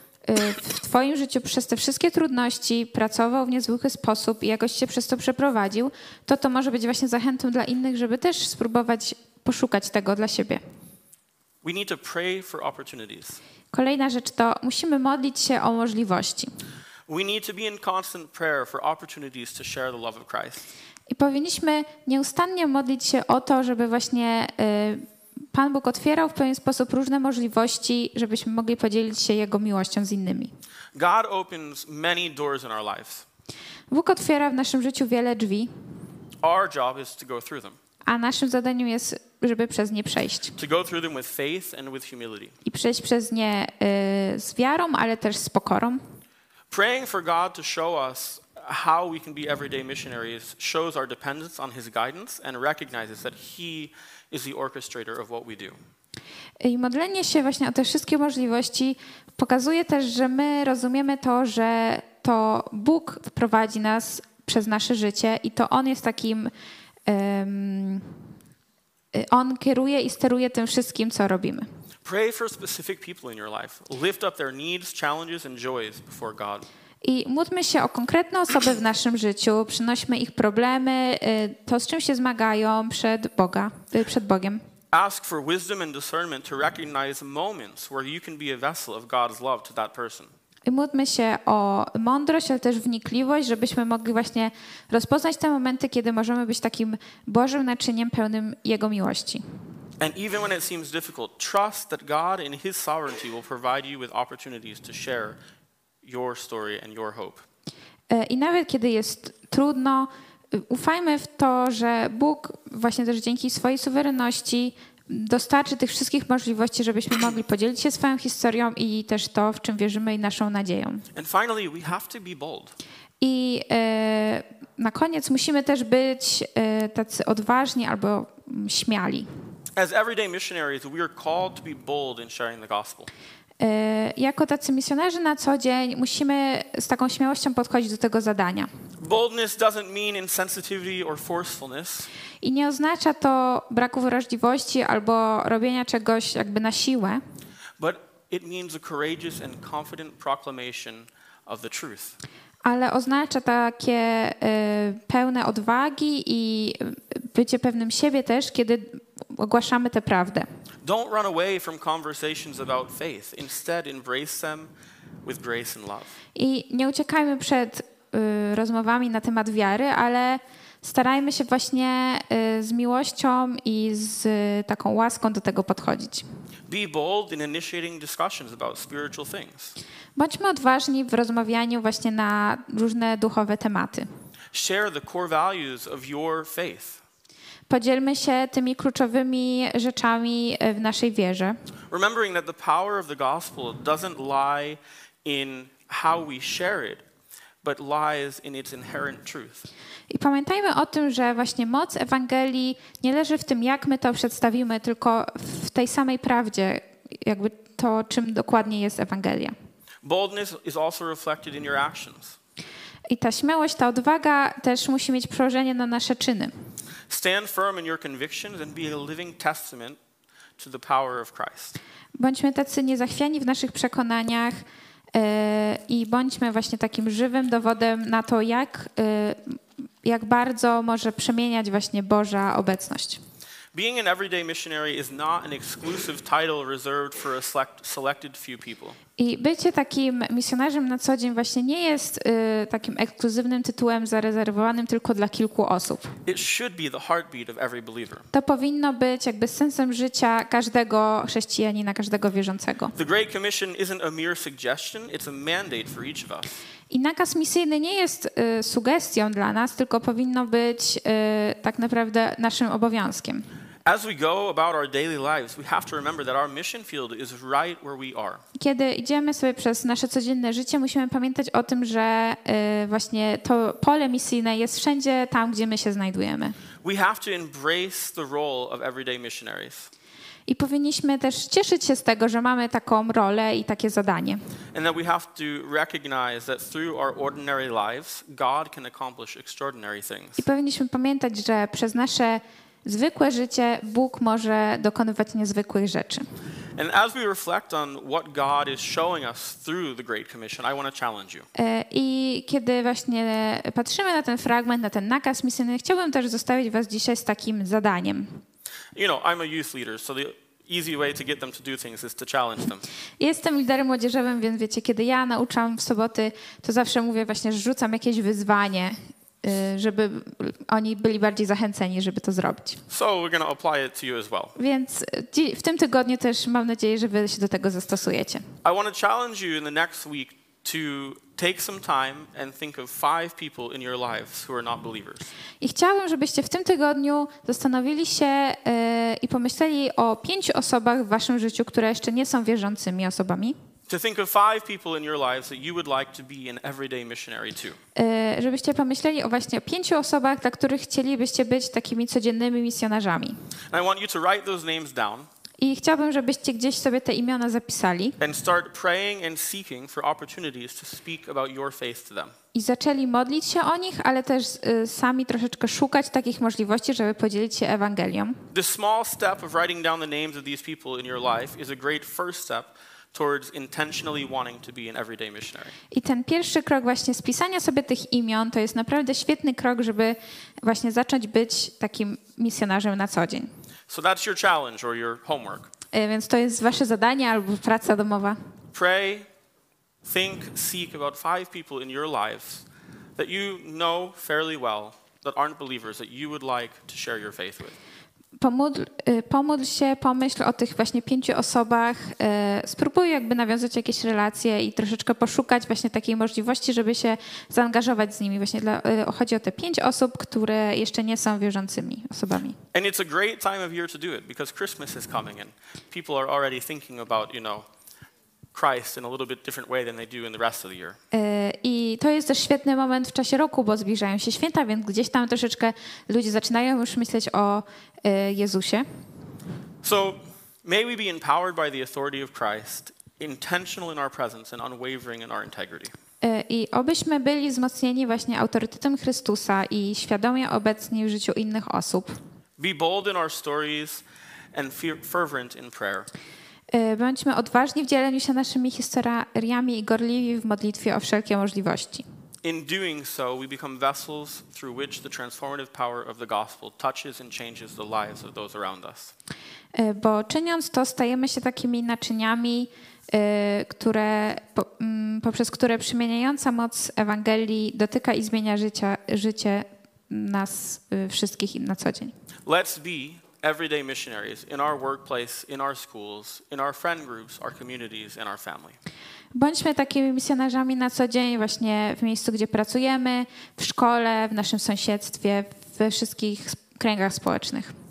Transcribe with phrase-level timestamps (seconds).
[0.64, 5.08] w Twoim życiu przez te wszystkie trudności pracował w niezwykły sposób i jakoś się przez
[5.08, 5.92] to przeprowadził,
[6.26, 10.60] to to może być właśnie zachętą dla innych, żeby też spróbować poszukać tego dla siebie.
[13.72, 16.48] Kolejna rzecz to musimy modlić się o możliwości.
[21.10, 25.15] I powinniśmy nieustannie modlić się o to, żeby właśnie y,
[25.56, 30.12] Pan Bóg otwierał w pewien sposób różne możliwości, żebyśmy mogli podzielić się Jego miłością z
[30.12, 30.50] innymi.
[30.96, 33.26] God opens many doors in our lives.
[33.92, 35.70] Bóg otwiera w naszym życiu wiele drzwi,
[36.42, 37.74] Our job is to go through them,
[38.06, 40.52] a naszym zadaniem jest, żeby przez nie przejść.
[40.52, 42.50] to go through them with faith and with humility.
[42.66, 43.68] I przejść przez nie
[44.36, 45.98] y, z wiarą, ale też z pokorą.
[46.70, 51.64] Praying for God to show us how we can be everyday missionaries shows our dependence
[51.64, 53.90] on His guidance and recognizes that He
[54.32, 55.72] is the orchestrator of what we do.
[56.60, 58.96] I modlenie się właśnie o te wszystkie możliwości
[59.38, 65.52] pokazuje też, że my rozumiemy to, że to Bóg prowadzi nas przez nasze życie i
[65.52, 66.50] to On jest takim.
[67.10, 68.02] y,
[69.32, 71.66] on kieruje i steruje tym wszystkim, co robimy.
[72.04, 73.84] Pray for specific people in your life.
[74.02, 76.66] Lift up their needs, challenges, and joys before God.
[77.08, 81.88] I módlmy się o konkretne osoby w naszym życiu, przynośmy ich problemy, y, to z
[81.88, 84.60] czym się zmagają przed Boga, y, przed Bogiem.
[84.92, 89.06] Ask for wisdom and discernment to recognize moments where you can be a vessel of
[89.06, 90.28] God's love to that person.
[90.66, 94.52] I módlmy się o mądrość, ale też wnikliwość, żebyśmy mogli właśnie
[94.92, 99.44] rozpoznać te momenty, kiedy możemy być takim Bożym naczyniem pełnym Jego miłości.
[100.00, 104.00] And even when it seems difficult, trust that God in His sovereignty will provide you
[104.00, 105.36] with opportunities to share
[106.06, 107.42] your story and your hope.
[108.10, 110.08] E, I nawet kiedy jest trudno,
[110.54, 114.74] y, ufajmy w to, że Bóg właśnie też dzięki swojej suwerenności
[115.10, 119.78] dostarczy tych wszystkich możliwości, żebyśmy mogli podzielić się swoją historią i też to, w czym
[119.78, 121.00] wierzymy i naszą nadzieją.
[121.18, 122.74] And finally, we have to be bold.
[123.22, 124.44] I e,
[124.78, 129.26] na koniec musimy też być e, tacy odważni albo mm, śmiali.
[129.76, 133.06] As everyday missionaries, we are called to be bold in sharing the gospel.
[133.62, 138.68] E, Jako tacy misjonerzy na co dzień musimy z taką śmiałością podchodzić do tego zadania.
[139.02, 142.08] Boldness doesn't mean insensitivity or forcefulness.
[142.42, 147.20] I nie oznacza to braku wrażliwości albo robienia czegoś jakby na siłę,
[147.80, 147.96] But
[148.32, 151.06] it means a courageous and confident proclamation
[151.46, 152.02] of the truth.
[152.64, 156.74] ale oznacza takie e, pełne odwagi i
[157.34, 158.86] bycie pewnym siebie też, kiedy
[159.38, 160.46] ogłaszamy tę prawdę.
[160.86, 163.34] Don't run away from conversations about faith.
[163.38, 164.68] Instead, embrace them
[165.28, 166.06] with grace and love.
[166.36, 170.40] I nie uciekajmy przed y, rozmowami na temat wiary, ale
[170.82, 172.20] starajmy się właśnie
[172.60, 176.26] y, z miłością i z y, taką łaską do tego podchodzić.
[176.70, 179.74] Be bold in initiating discussions about spiritual things.
[180.18, 184.08] Bądźmy odważni w rozmawianiu właśnie na różne duchowe tematy.
[184.54, 187.05] Share the core values of your faith.
[187.68, 191.56] Podzielmy się tymi kluczowymi rzeczami y, w naszej wierze.
[191.92, 194.78] Remembering that the power of the gospel doesn't lie
[195.26, 197.00] in how we share it,
[197.64, 199.64] but lies in its inherent truth.
[200.10, 204.14] I pamiętajmy o tym, że właśnie moc Ewangelii nie leży w tym, jak my to
[204.14, 206.82] przedstawimy, tylko w tej samej prawdzie,
[207.26, 209.52] jakby to, czym dokładnie jest Ewangelia.
[210.04, 212.38] Boldness is also reflected in your actions.
[213.10, 216.52] I ta śmiałość, ta odwaga też musi mieć przełożenie na nasze czyny.
[217.10, 219.98] Stand firm in your convictions and be a living testament
[220.64, 221.80] to the power of Christ.
[222.20, 224.54] Bądźmy tacy niezachwiani w naszych przekonaniach
[225.16, 229.36] e, i bądźmy właśnie takim żywym dowodem na to, jak, e,
[230.04, 233.20] jak bardzo może przemieniać właśnie Boża obecność.
[233.76, 238.58] Being an everyday missionary is not an exclusive title reserved for a select, selected few
[238.58, 238.88] people.
[239.18, 244.88] I bycie takim misjonarzem na co dzień właśnie nie jest y, takim ekskluzywnym tytułem zarezerwowanym
[244.88, 246.08] tylko dla kilku osób.
[246.28, 248.20] It should be the heartbeat of every believer.
[248.32, 252.92] To powinno być jakby sensem życia każdego chrześcijanina, każdego wierzącego.
[252.98, 256.52] The Great Commission isn't a mere suggestion, it's a mandate for each of us.
[256.90, 261.02] I nakaz misyjny nie jest y, sugestią dla nas, tylko powinno być y,
[261.62, 263.44] tak naprawdę naszym obowiązkiem.
[263.88, 267.14] As we go about our daily lives, we have to remember that our mission field
[267.14, 268.38] is right where we are.
[268.60, 272.36] Kiedy idziemy sobie przez nasze codzienne życie, musimy pamiętać o tym, że
[272.84, 276.54] y, właśnie to pole misyjne jest wszędzie tam, gdzie my się znajdujemy.
[276.86, 279.90] We have to embrace the role of everyday missionaries.
[280.48, 284.38] I powinniśmy też cieszyć się z tego, że mamy taką rolę i takie zadanie.
[284.76, 290.02] And that we have to recognize that through our ordinary lives, God can accomplish extraordinary
[290.02, 290.40] things.
[290.40, 292.42] I powinniśmy pamiętać, że przez nasze
[292.86, 296.22] zwykłe życie Bóg może dokonywać niezwykłych rzeczy.
[296.80, 300.76] And as we reflect on what God is showing us through the Great Commission, I
[300.76, 301.44] want to challenge you.
[301.60, 306.70] E, I kiedy właśnie patrzymy na ten fragment, na ten nakaz misyjny, chciałbym też zostawić
[306.70, 308.28] Was dzisiaj z takim zadaniem.
[308.96, 310.26] You know, I'm a youth leader, so the
[310.70, 312.80] easy way to get them to do things is to challenge them.
[313.20, 317.60] Jestem liderem młodzieżowym, więc wiecie, kiedy ja nauczam w soboty, to zawsze mówię właśnie, że
[317.60, 318.92] rzucam jakieś wyzwanie,
[319.78, 320.10] żeby
[320.68, 322.78] oni byli bardziej zachęceni, żeby to zrobić.
[322.88, 323.22] So
[324.32, 324.46] well.
[324.60, 325.02] Więc
[325.38, 328.40] y, w tym tygodniu też mam nadzieję, że wy się do tego zastosujecie.
[328.40, 330.30] I want to challenge you in the next week
[330.64, 330.78] to
[331.36, 335.20] take some time and think of five people in your lives who are not believers.
[335.62, 341.08] I chciałabym, żebyście w tym tygodniu zastanowili się y, i pomyśleli o pięciu osobach w
[341.08, 343.56] waszym życiu, które jeszcze nie są wierzącymi osobami.
[343.90, 346.60] To think of five people in your lives that you would like to be an
[346.64, 347.68] everyday missionary to.
[348.42, 353.36] Żebyście pomyśleli o właśnie pięciu osobach, dla których chcielibyście być takimi codziennymi misjonarzami.
[353.72, 355.26] And I want you to write those names down
[355.60, 360.76] I chciałabym, żebyście gdzieś sobie te imiona zapisali and start praying and seeking for opportunities
[360.80, 362.30] to speak about your faith to them.
[362.54, 364.44] i zaczęli modlić się o nich, ale też
[364.84, 368.34] y, sami troszeczkę szukać takich możliwości, żeby podzielić się Ewangelią.
[368.54, 371.70] The small step of writing down the names of these people in your life is
[371.70, 372.66] a great first step
[373.16, 375.70] towards intentionally wanting to be an everyday missionary.
[375.92, 380.16] I ten pierwszy krok właśnie spisania sobie tych imion to jest naprawdę świetny krok, żeby
[380.64, 383.48] właśnie zacząć być takim misjonarzem na co dzień.
[383.88, 385.70] So that's your challenge or your homework.
[385.94, 388.36] Więc to jest wasze zadanie albo praca domowa.
[388.74, 389.26] Pray,
[390.14, 392.66] think, seek about five people in your lives
[393.18, 394.92] that you know fairly well
[395.24, 397.72] that aren't believers that you would like to share your faith with.
[398.40, 404.04] Pomódl, y, pomódl się, pomyśl o tych właśnie pięciu osobach, y, spróbuj jakby nawiązać jakieś
[404.04, 407.18] relacje i troszeczkę poszukać właśnie takiej możliwości, żeby się
[407.50, 408.38] zaangażować z nimi.
[408.38, 412.54] Właśnie dla, y, chodzi o te pięć osób, które jeszcze nie są wierzącymi osobami.
[412.74, 415.50] And it's a great time of year to do it because Christmas is coming and
[415.94, 417.75] people are already thinking about, you know,
[418.60, 420.78] Christ in a little bit different way than they do in the rest of the
[420.78, 420.94] year.
[421.14, 421.18] Y,
[421.64, 425.10] I to jest też świetny moment w czasie roku, bo zbliżają się święta, więc gdzieś
[425.10, 425.74] tam troszeczkę
[426.10, 427.64] ludzie zaczynają już myśleć o
[428.06, 428.84] y, Jezusie.
[429.84, 430.14] So
[430.64, 435.24] may we be empowered by the authority of Christ, intentional in our presence and unwavering
[435.24, 435.92] in our integrity.
[436.26, 442.12] Y, I obyśmy byli wzmocnieni właśnie autorytetem Chrystusa i świadomie obecni w życiu innych osób.
[442.58, 444.04] Be bold in our stories
[444.56, 446.04] and fe- fervent in prayer.
[446.76, 452.06] Y, Bądźmy odważni w dzieleniu się naszymi historiami i gorliwi w modlitwie o wszelkie możliwości.
[452.44, 457.22] In doing so, we become vessels through which the transformative power of the gospel touches
[457.22, 459.14] and changes the lives of those around us.
[459.80, 462.68] Y, Bo czyniąc to, stajemy się takimi naczyniami,
[463.62, 464.36] y, które,
[464.80, 469.64] mm, poprzez które przemieniająca moc Ewangelii dotyka i zmienia życia, życie
[470.10, 472.12] nas y, wszystkich na co dzień.
[472.48, 477.58] Let's be everyday missionaries in our workplace, in our schools, in our friend groups, our
[477.58, 478.74] communities, our family.
[479.36, 483.26] Bądźmy takimi misjonarzami na co dzień, właśnie w miejscu, gdzie pracujemy,
[483.58, 485.44] w szkole, w naszym sąsiedztwie,
[485.78, 486.40] we wszystkich
[486.78, 487.85] kręgach społecznych.